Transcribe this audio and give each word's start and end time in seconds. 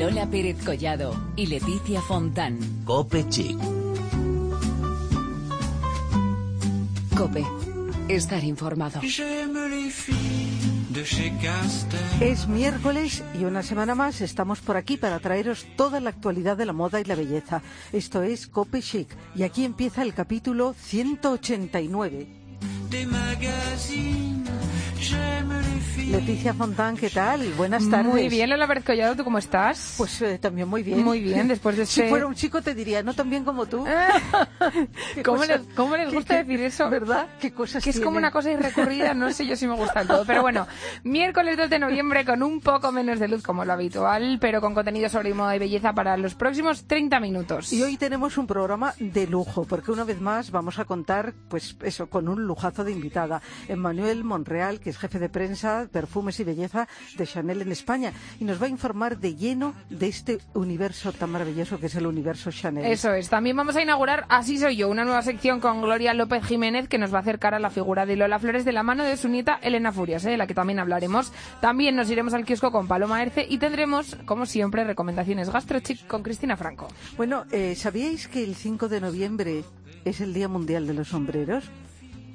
Lola 0.00 0.30
Pérez 0.30 0.56
Collado 0.64 1.14
y 1.36 1.44
Leticia 1.44 2.00
Fontán. 2.00 2.58
Cope 2.86 3.28
Chic. 3.28 3.58
Cope. 7.14 7.44
Estar 8.08 8.42
informado. 8.42 9.02
Es 12.18 12.48
miércoles 12.48 13.22
y 13.38 13.44
una 13.44 13.62
semana 13.62 13.94
más 13.94 14.22
estamos 14.22 14.60
por 14.60 14.78
aquí 14.78 14.96
para 14.96 15.18
traeros 15.18 15.66
toda 15.76 16.00
la 16.00 16.08
actualidad 16.08 16.56
de 16.56 16.64
la 16.64 16.72
moda 16.72 16.98
y 16.98 17.04
la 17.04 17.14
belleza. 17.14 17.60
Esto 17.92 18.22
es 18.22 18.46
Cope 18.46 18.80
Chic 18.80 19.14
y 19.36 19.42
aquí 19.42 19.66
empieza 19.66 20.00
el 20.00 20.14
capítulo 20.14 20.74
189. 20.80 22.26
Leticia 26.10 26.52
Fontán, 26.54 26.96
¿qué 26.96 27.08
tal? 27.08 27.52
Buenas 27.56 27.88
tardes. 27.88 28.06
Muy 28.12 28.28
bien, 28.28 28.50
Lola 28.50 28.66
Pérez 28.66 28.84
Collado, 28.84 29.14
¿tú 29.14 29.22
cómo 29.22 29.38
estás? 29.38 29.94
Pues 29.96 30.20
eh, 30.22 30.38
también 30.38 30.66
muy 30.68 30.82
bien. 30.82 31.04
Muy 31.04 31.20
bien, 31.20 31.46
después 31.46 31.76
de 31.76 31.86
Si 31.90 32.00
ese- 32.00 32.10
fuera 32.10 32.26
un 32.26 32.34
chico 32.34 32.60
te 32.62 32.74
diría, 32.74 33.02
no 33.04 33.14
tan 33.14 33.30
bien 33.30 33.44
como 33.44 33.66
tú. 33.66 33.84
¿Cómo, 35.24 35.44
les, 35.44 35.60
cómo 35.76 35.96
les 35.96 36.12
gusta 36.12 36.38
qué- 36.38 36.44
decir 36.44 36.64
eso? 36.64 36.90
¿Verdad? 36.90 37.28
¿Qué 37.40 37.52
cosas 37.52 37.84
Que 37.84 37.90
es 37.90 38.00
como 38.00 38.18
una 38.18 38.32
cosa 38.32 38.50
irrecurrida, 38.50 39.14
no 39.14 39.30
sé 39.32 39.46
yo 39.46 39.54
si 39.54 39.68
me 39.68 39.74
gusta 39.76 40.04
todo. 40.04 40.24
Pero 40.26 40.42
bueno, 40.42 40.66
miércoles 41.04 41.56
2 41.56 41.70
de 41.70 41.78
noviembre 41.78 42.24
con 42.24 42.42
un 42.42 42.60
poco 42.60 42.90
menos 42.90 43.20
de 43.20 43.28
luz 43.28 43.42
como 43.44 43.64
lo 43.64 43.72
habitual, 43.72 44.38
pero 44.40 44.60
con 44.60 44.74
contenido 44.74 45.08
sobre 45.08 45.32
moda 45.32 45.54
y 45.54 45.60
belleza 45.60 45.92
para 45.92 46.16
los 46.16 46.34
próximos 46.34 46.84
30 46.88 47.20
minutos. 47.20 47.72
Y 47.72 47.82
hoy 47.82 47.96
tenemos 47.96 48.36
un 48.36 48.48
programa 48.48 48.94
de 48.98 49.28
lujo, 49.28 49.64
porque 49.64 49.92
una 49.92 50.02
vez 50.04 50.20
más 50.20 50.50
vamos 50.50 50.78
a 50.80 50.84
contar, 50.84 51.34
pues 51.48 51.76
eso, 51.82 52.08
con 52.08 52.28
un 52.28 52.42
lujazo 52.46 52.82
de 52.82 52.90
invitada. 52.92 53.40
Emmanuel 53.68 54.24
Monreal, 54.24 54.80
que 54.80 54.90
es 54.90 54.98
jefe 54.98 55.18
de 55.20 55.28
prensa, 55.28 55.39
perfumes 55.90 56.38
y 56.40 56.44
belleza 56.44 56.88
de 57.16 57.26
Chanel 57.26 57.62
en 57.62 57.72
España, 57.72 58.12
y 58.38 58.44
nos 58.44 58.60
va 58.60 58.66
a 58.66 58.70
informar 58.70 59.18
de 59.18 59.34
lleno 59.34 59.74
de 59.88 60.08
este 60.08 60.38
universo 60.54 61.12
tan 61.12 61.30
maravilloso 61.30 61.78
que 61.78 61.86
es 61.86 61.94
el 61.94 62.06
universo 62.06 62.50
Chanel. 62.50 62.84
Eso 62.84 63.12
es. 63.12 63.28
También 63.28 63.56
vamos 63.56 63.76
a 63.76 63.82
inaugurar 63.82 64.26
Así 64.28 64.58
soy 64.58 64.76
yo, 64.76 64.88
una 64.88 65.04
nueva 65.04 65.22
sección 65.22 65.60
con 65.60 65.82
Gloria 65.82 66.14
López 66.14 66.44
Jiménez 66.44 66.88
que 66.88 66.98
nos 66.98 67.12
va 67.12 67.18
a 67.18 67.20
acercar 67.20 67.54
a 67.54 67.58
la 67.58 67.70
figura 67.70 68.06
de 68.06 68.16
Lola 68.16 68.38
Flores 68.38 68.64
de 68.64 68.72
la 68.72 68.82
mano 68.82 69.04
de 69.04 69.16
su 69.16 69.28
nieta 69.28 69.58
Elena 69.62 69.92
Furias, 69.92 70.24
¿eh? 70.24 70.30
de 70.30 70.36
la 70.36 70.46
que 70.46 70.54
también 70.54 70.78
hablaremos. 70.78 71.32
También 71.60 71.96
nos 71.96 72.10
iremos 72.10 72.34
al 72.34 72.44
kiosco 72.44 72.72
con 72.72 72.88
Paloma 72.88 73.22
Erce 73.22 73.46
y 73.48 73.58
tendremos, 73.58 74.16
como 74.24 74.46
siempre, 74.46 74.84
recomendaciones 74.84 75.50
gastrochic 75.50 76.06
con 76.06 76.22
Cristina 76.22 76.56
Franco. 76.56 76.88
Bueno, 77.16 77.44
eh, 77.50 77.74
¿sabíais 77.76 78.28
que 78.28 78.42
el 78.42 78.54
5 78.54 78.88
de 78.88 79.00
noviembre 79.00 79.64
es 80.04 80.20
el 80.20 80.32
Día 80.32 80.48
Mundial 80.48 80.86
de 80.86 80.94
los 80.94 81.08
Sombreros? 81.08 81.64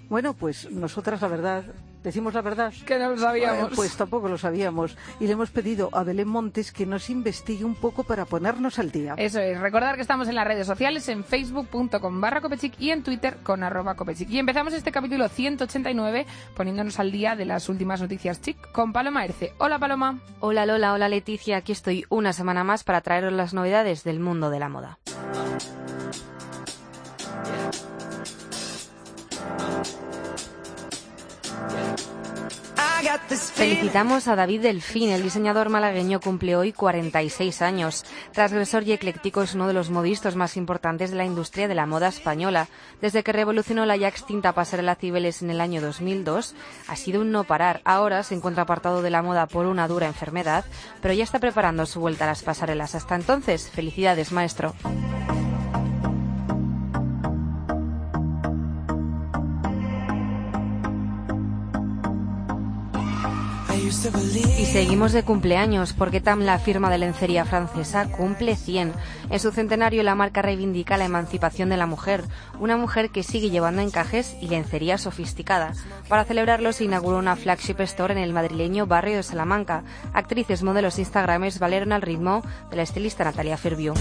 Bueno, 0.09 0.33
pues 0.33 0.69
nosotras 0.71 1.21
la 1.21 1.27
verdad, 1.27 1.65
decimos 2.05 2.33
la 2.33 2.41
verdad. 2.41 2.73
Que 2.85 2.97
no 2.97 3.09
lo 3.09 3.17
sabíamos. 3.17 3.71
Eh, 3.71 3.75
Pues 3.75 3.95
tampoco 3.97 4.29
lo 4.29 4.37
sabíamos. 4.37 4.97
Y 5.19 5.27
le 5.27 5.33
hemos 5.33 5.51
pedido 5.51 5.89
a 5.91 6.03
Belén 6.03 6.27
Montes 6.27 6.71
que 6.71 6.85
nos 6.85 7.09
investigue 7.09 7.65
un 7.65 7.75
poco 7.75 8.03
para 8.03 8.25
ponernos 8.25 8.79
al 8.79 8.91
día. 8.91 9.15
Eso 9.17 9.39
es, 9.39 9.59
recordar 9.59 9.95
que 9.95 10.01
estamos 10.01 10.27
en 10.27 10.35
las 10.35 10.47
redes 10.47 10.67
sociales, 10.67 11.07
en 11.09 11.23
facebook.com 11.23 12.21
barra 12.21 12.41
copechic 12.41 12.79
y 12.79 12.91
en 12.91 13.03
twitter 13.03 13.37
con 13.43 13.63
arroba 13.63 13.95
copechic. 13.95 14.29
Y 14.29 14.39
empezamos 14.39 14.73
este 14.73 14.91
capítulo 14.91 15.27
189 15.27 16.25
poniéndonos 16.55 16.99
al 16.99 17.11
día 17.11 17.35
de 17.35 17.45
las 17.45 17.69
últimas 17.69 18.01
noticias 18.01 18.41
chic 18.41 18.71
con 18.71 18.93
Paloma 18.93 19.25
Erce. 19.25 19.53
Hola 19.57 19.79
Paloma. 19.79 20.19
Hola 20.39 20.65
Lola, 20.65 20.93
hola 20.93 21.09
Leticia, 21.09 21.57
aquí 21.57 21.71
estoy 21.71 22.05
una 22.09 22.33
semana 22.33 22.63
más 22.63 22.83
para 22.83 23.01
traeros 23.01 23.33
las 23.33 23.53
novedades 23.53 24.03
del 24.03 24.19
mundo 24.19 24.49
de 24.49 24.59
la 24.59 24.69
moda. 24.69 24.99
Felicitamos 33.53 34.27
a 34.27 34.35
David 34.35 34.61
Delfín, 34.61 35.09
el 35.11 35.21
diseñador 35.21 35.69
malagueño 35.69 36.19
cumple 36.19 36.55
hoy 36.55 36.73
46 36.73 37.61
años. 37.61 38.03
Transgresor 38.31 38.81
y 38.83 38.93
ecléctico 38.93 39.43
es 39.43 39.53
uno 39.53 39.67
de 39.67 39.73
los 39.73 39.91
modistas 39.91 40.35
más 40.35 40.57
importantes 40.57 41.11
de 41.11 41.17
la 41.17 41.25
industria 41.25 41.67
de 41.67 41.75
la 41.75 41.85
moda 41.85 42.07
española. 42.07 42.67
Desde 43.01 43.23
que 43.23 43.31
revolucionó 43.31 43.85
la 43.85 43.95
ya 43.95 44.07
extinta 44.07 44.53
pasarela 44.53 44.95
Cibeles 44.95 45.43
en 45.43 45.51
el 45.51 45.61
año 45.61 45.81
2002, 45.81 46.55
ha 46.87 46.95
sido 46.95 47.21
un 47.21 47.31
no 47.31 47.43
parar. 47.43 47.81
Ahora 47.83 48.23
se 48.23 48.33
encuentra 48.33 48.63
apartado 48.63 49.03
de 49.03 49.11
la 49.11 49.21
moda 49.21 49.45
por 49.45 49.67
una 49.67 49.87
dura 49.87 50.07
enfermedad, 50.07 50.65
pero 51.01 51.13
ya 51.13 51.23
está 51.23 51.37
preparando 51.37 51.85
su 51.85 51.99
vuelta 51.99 52.23
a 52.23 52.27
las 52.27 52.41
pasarelas. 52.41 52.95
Hasta 52.95 53.13
entonces, 53.13 53.69
felicidades, 53.69 54.31
maestro. 54.31 54.73
Y 63.85 64.65
seguimos 64.65 65.11
de 65.11 65.21
cumpleaños 65.21 65.93
porque 65.93 66.19
TAM, 66.19 66.39
la 66.41 66.57
firma 66.57 66.89
de 66.89 66.97
lencería 66.97 67.45
francesa, 67.45 68.09
cumple 68.09 68.55
100. 68.55 68.93
En 69.29 69.39
su 69.39 69.51
centenario 69.51 70.01
la 70.01 70.15
marca 70.15 70.41
reivindica 70.41 70.97
la 70.97 71.05
emancipación 71.05 71.69
de 71.69 71.77
la 71.77 71.85
mujer, 71.85 72.23
una 72.59 72.77
mujer 72.77 73.11
que 73.11 73.21
sigue 73.21 73.51
llevando 73.51 73.83
encajes 73.83 74.37
y 74.41 74.47
lencería 74.47 74.97
sofisticada. 74.97 75.73
Para 76.09 76.25
celebrarlo 76.25 76.73
se 76.73 76.85
inauguró 76.85 77.19
una 77.19 77.35
flagship 77.35 77.79
store 77.81 78.13
en 78.13 78.19
el 78.19 78.33
madrileño 78.33 78.87
barrio 78.87 79.17
de 79.17 79.23
Salamanca. 79.23 79.83
Actrices, 80.13 80.63
modelos 80.63 80.97
e 80.97 81.01
instagramers 81.01 81.59
valieron 81.59 81.91
al 81.91 82.01
ritmo 82.01 82.41
de 82.71 82.77
la 82.77 82.83
estilista 82.83 83.23
Natalia 83.23 83.55
Ferviu. 83.55 83.93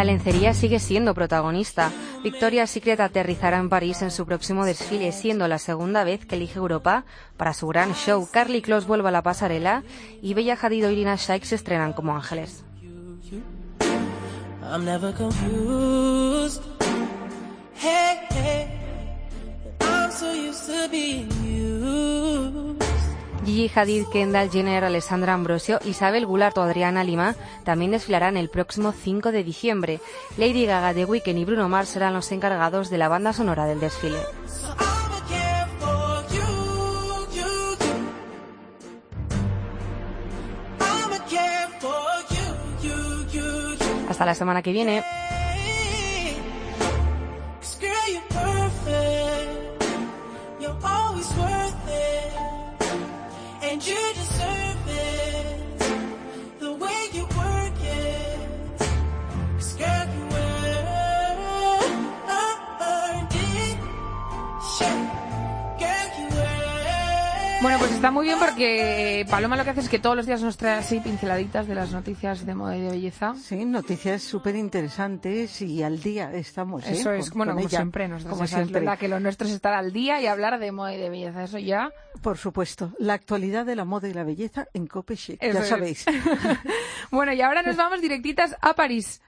La 0.00 0.04
lencería 0.04 0.54
sigue 0.54 0.78
siendo 0.78 1.12
protagonista. 1.12 1.92
Victoria's 2.24 2.70
Secret 2.70 3.00
aterrizará 3.00 3.58
en 3.58 3.68
París 3.68 4.00
en 4.00 4.10
su 4.10 4.24
próximo 4.24 4.64
desfile, 4.64 5.12
siendo 5.12 5.46
la 5.46 5.58
segunda 5.58 6.04
vez 6.04 6.24
que 6.24 6.36
elige 6.36 6.58
Europa 6.58 7.04
para 7.36 7.52
su 7.52 7.66
gran 7.66 7.92
show. 7.92 8.26
Carly 8.32 8.62
Close 8.62 8.86
vuelve 8.86 9.08
a 9.08 9.10
la 9.10 9.22
pasarela 9.22 9.82
y 10.22 10.32
Bella 10.32 10.56
Hadid 10.58 10.86
o 10.86 10.90
Irina 10.90 11.16
Shayk 11.16 11.44
se 11.44 11.56
estrenan 11.56 11.92
como 11.92 12.16
ángeles. 12.16 12.64
I'm 14.62 14.86
so 20.10 20.32
used 20.32 20.66
to 20.66 20.88
being 20.90 21.28
used. 21.44 22.89
Gigi 23.44 23.70
Hadid, 23.74 24.06
Kendall 24.12 24.50
Jenner, 24.50 24.84
Alessandra 24.84 25.32
Ambrosio, 25.32 25.78
Isabel 25.84 26.26
Goulart 26.26 26.58
o 26.58 26.62
Adriana 26.62 27.04
Lima 27.04 27.34
también 27.64 27.90
desfilarán 27.90 28.36
el 28.36 28.50
próximo 28.50 28.92
5 28.92 29.32
de 29.32 29.44
diciembre. 29.44 30.00
Lady 30.36 30.66
Gaga, 30.66 30.94
The 30.94 31.06
Weeknd 31.06 31.38
y 31.38 31.44
Bruno 31.44 31.68
Mars 31.68 31.88
serán 31.88 32.12
los 32.12 32.30
encargados 32.32 32.90
de 32.90 32.98
la 32.98 33.08
banda 33.08 33.32
sonora 33.32 33.66
del 33.66 33.80
desfile. 33.80 34.18
Hasta 44.08 44.26
la 44.26 44.34
semana 44.34 44.60
que 44.60 44.72
viene. 44.72 45.02
Bueno, 67.62 67.78
pues 67.78 67.92
está 67.92 68.10
muy 68.10 68.24
bien 68.24 68.38
porque 68.38 69.26
Paloma 69.28 69.54
lo 69.54 69.64
que 69.64 69.70
hace 69.70 69.80
es 69.80 69.88
que 69.90 69.98
todos 69.98 70.16
los 70.16 70.24
días 70.24 70.40
nos 70.40 70.56
trae 70.56 70.78
así 70.78 70.98
pinceladitas 71.00 71.66
de 71.66 71.74
las 71.74 71.92
noticias 71.92 72.46
de 72.46 72.54
moda 72.54 72.74
y 72.74 72.80
de 72.80 72.88
belleza. 72.90 73.34
Sí, 73.34 73.66
noticias 73.66 74.22
súper 74.22 74.56
interesantes 74.56 75.60
y 75.60 75.82
al 75.82 76.00
día 76.00 76.32
estamos. 76.32 76.86
¿eh? 76.86 76.92
Eso 76.92 77.12
es, 77.12 77.28
con- 77.28 77.40
bueno, 77.40 77.52
con 77.52 77.58
como 77.58 77.68
ella. 77.68 77.78
siempre, 77.78 78.08
nosotros 78.08 78.34
Como 78.38 78.46
siempre. 78.46 78.80
Lola, 78.80 78.96
que 78.96 79.08
lo 79.08 79.20
nuestro 79.20 79.46
es 79.46 79.52
estar 79.52 79.74
al 79.74 79.92
día 79.92 80.22
y 80.22 80.26
hablar 80.26 80.58
de 80.58 80.72
moda 80.72 80.94
y 80.94 80.98
de 80.98 81.10
belleza. 81.10 81.44
Eso 81.44 81.58
ya. 81.58 81.90
Por 82.22 82.38
supuesto, 82.38 82.92
la 82.98 83.12
actualidad 83.12 83.66
de 83.66 83.76
la 83.76 83.84
moda 83.84 84.08
y 84.08 84.14
la 84.14 84.24
belleza 84.24 84.66
en 84.72 84.86
Cope 84.86 85.16
Chic, 85.18 85.36
Eso 85.42 85.58
ya 85.58 85.60
es. 85.62 85.68
sabéis. 85.68 86.06
bueno, 87.10 87.34
y 87.34 87.42
ahora 87.42 87.62
nos 87.62 87.76
vamos 87.76 88.00
directitas 88.00 88.56
a 88.62 88.72
París. 88.72 89.20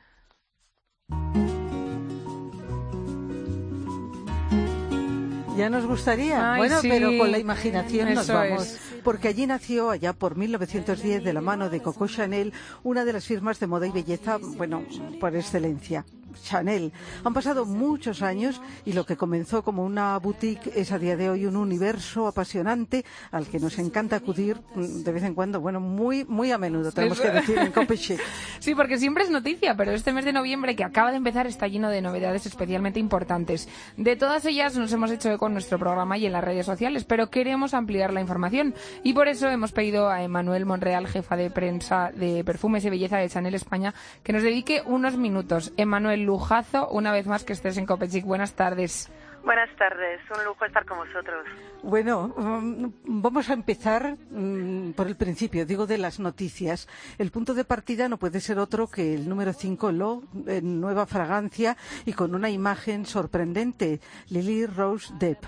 Ya 5.56 5.69
nos 5.70 5.87
gustaría, 5.87 6.54
Ay, 6.54 6.58
bueno, 6.58 6.81
sí. 6.81 6.88
pero 6.88 7.16
con 7.19 7.31
la 7.31 7.38
imaginación 7.38 8.14
nos 8.14 8.26
vamos. 8.28 8.62
es. 8.62 8.78
Porque 9.02 9.28
allí 9.28 9.46
nació, 9.46 9.90
allá 9.90 10.12
por 10.12 10.37
1910, 10.37 11.25
de 11.25 11.32
la 11.32 11.40
mano 11.40 11.70
de 11.70 11.81
Coco 11.81 12.06
Chanel, 12.06 12.52
una 12.82 13.04
de 13.04 13.12
las 13.12 13.26
firmas 13.26 13.58
de 13.60 13.66
moda 13.66 13.87
y 13.87 13.90
belleza, 13.90 14.38
bueno, 14.56 14.84
por 15.20 15.34
excelencia. 15.34 16.04
Chanel. 16.40 16.93
Han 17.25 17.34
pasado 17.34 17.66
muchos 17.66 18.22
años 18.22 18.60
y 18.84 18.93
lo 18.93 19.04
que 19.04 19.16
comenzó 19.16 19.62
como 19.62 19.84
una 19.84 20.19
boutique 20.19 20.72
es 20.75 20.93
a 20.93 20.99
día 20.99 21.16
de 21.16 21.31
hoy 21.31 21.46
un 21.46 21.56
universo 21.56 22.26
apasionante 22.26 23.04
al 23.31 23.46
que 23.46 23.58
nos 23.58 23.78
encanta 23.78 24.16
acudir 24.16 24.60
mm, 24.75 25.02
de 25.02 25.12
vez 25.12 25.25
en 25.25 25.34
cuando, 25.34 25.60
bueno, 25.60 25.81
muy 25.81 26.25
muy 26.25 26.50
a 26.52 26.58
menudo, 26.58 26.93
tenemos 26.93 27.20
que 27.20 27.31
decir, 27.31 27.58
en 27.58 27.72
Copechic. 27.72 28.20
Sí, 28.58 28.75
porque 28.75 28.98
siempre 28.98 29.25
es 29.25 29.31
noticia, 29.31 29.76
pero 29.76 29.93
este 29.93 30.12
mes 30.12 30.25
de 30.25 30.32
noviembre 30.32 30.76
que 30.76 30.84
acaba 30.84 31.10
de 31.10 31.16
empezar 31.16 31.46
está 31.46 31.66
lleno 31.66 31.90
de 31.90 32.00
novedades 32.00 32.46
especialmente 32.46 33.00
importantes. 33.00 33.69
De 33.96 34.14
todas 34.14 34.44
ellas 34.44 34.76
nos 34.76 34.93
hemos 34.93 35.10
hecho 35.10 35.31
eco 35.31 35.48
en 35.48 35.55
nuestro 35.55 35.78
programa 35.78 36.16
y 36.16 36.26
en 36.26 36.32
las 36.32 36.44
redes 36.44 36.66
sociales, 36.66 37.05
pero 37.05 37.28
queremos 37.28 37.75
ampliar 37.75 38.12
la 38.12 38.20
información 38.20 38.75
y 39.02 39.14
por 39.14 39.28
eso 39.28 39.48
hemos 39.48 39.72
pedido 39.72 40.08
a 40.08 40.22
Emanuel 40.22 40.66
Monreal, 40.66 41.06
jefa 41.06 41.36
de 41.36 41.50
prensa 41.50 42.10
de 42.14 42.44
Perfumes 42.44 42.84
y 42.84 42.90
Belleza 42.90 43.18
de 43.18 43.28
Chanel 43.28 43.54
España, 43.54 43.94
que 44.22 44.32
nos 44.32 44.42
dedique 44.42 44.82
unos 44.84 45.16
minutos. 45.16 45.72
Emanuel 45.76 46.22
Lujazo, 46.24 46.88
una 46.88 47.12
vez 47.12 47.26
más 47.26 47.44
que 47.44 47.52
estés 47.52 47.76
en 47.76 47.86
Copechic. 47.86 48.24
Buenas 48.24 48.54
tardes. 48.54 49.10
Buenas 49.44 49.74
tardes, 49.76 50.20
un 50.36 50.44
lujo 50.44 50.64
estar 50.64 50.84
con 50.86 50.98
vosotros. 50.98 51.44
Bueno, 51.82 52.32
mm, 52.36 52.86
vamos 53.06 53.50
a 53.50 53.54
empezar 53.54 54.16
mm, 54.30 54.92
por 54.92 55.08
el 55.08 55.16
principio, 55.16 55.66
digo 55.66 55.88
de 55.88 55.98
las 55.98 56.20
noticias. 56.20 56.88
El 57.18 57.32
punto 57.32 57.52
de 57.52 57.64
partida 57.64 58.08
no 58.08 58.18
puede 58.18 58.40
ser 58.40 58.60
otro 58.60 58.86
que 58.86 59.14
el 59.14 59.28
número 59.28 59.52
5 59.52 59.90
Lo, 59.90 60.22
en 60.46 60.80
nueva 60.80 61.06
fragancia 61.06 61.76
y 62.06 62.12
con 62.12 62.36
una 62.36 62.50
imagen 62.50 63.04
sorprendente, 63.04 64.00
Lily 64.28 64.66
Rose 64.66 65.12
Depp. 65.18 65.44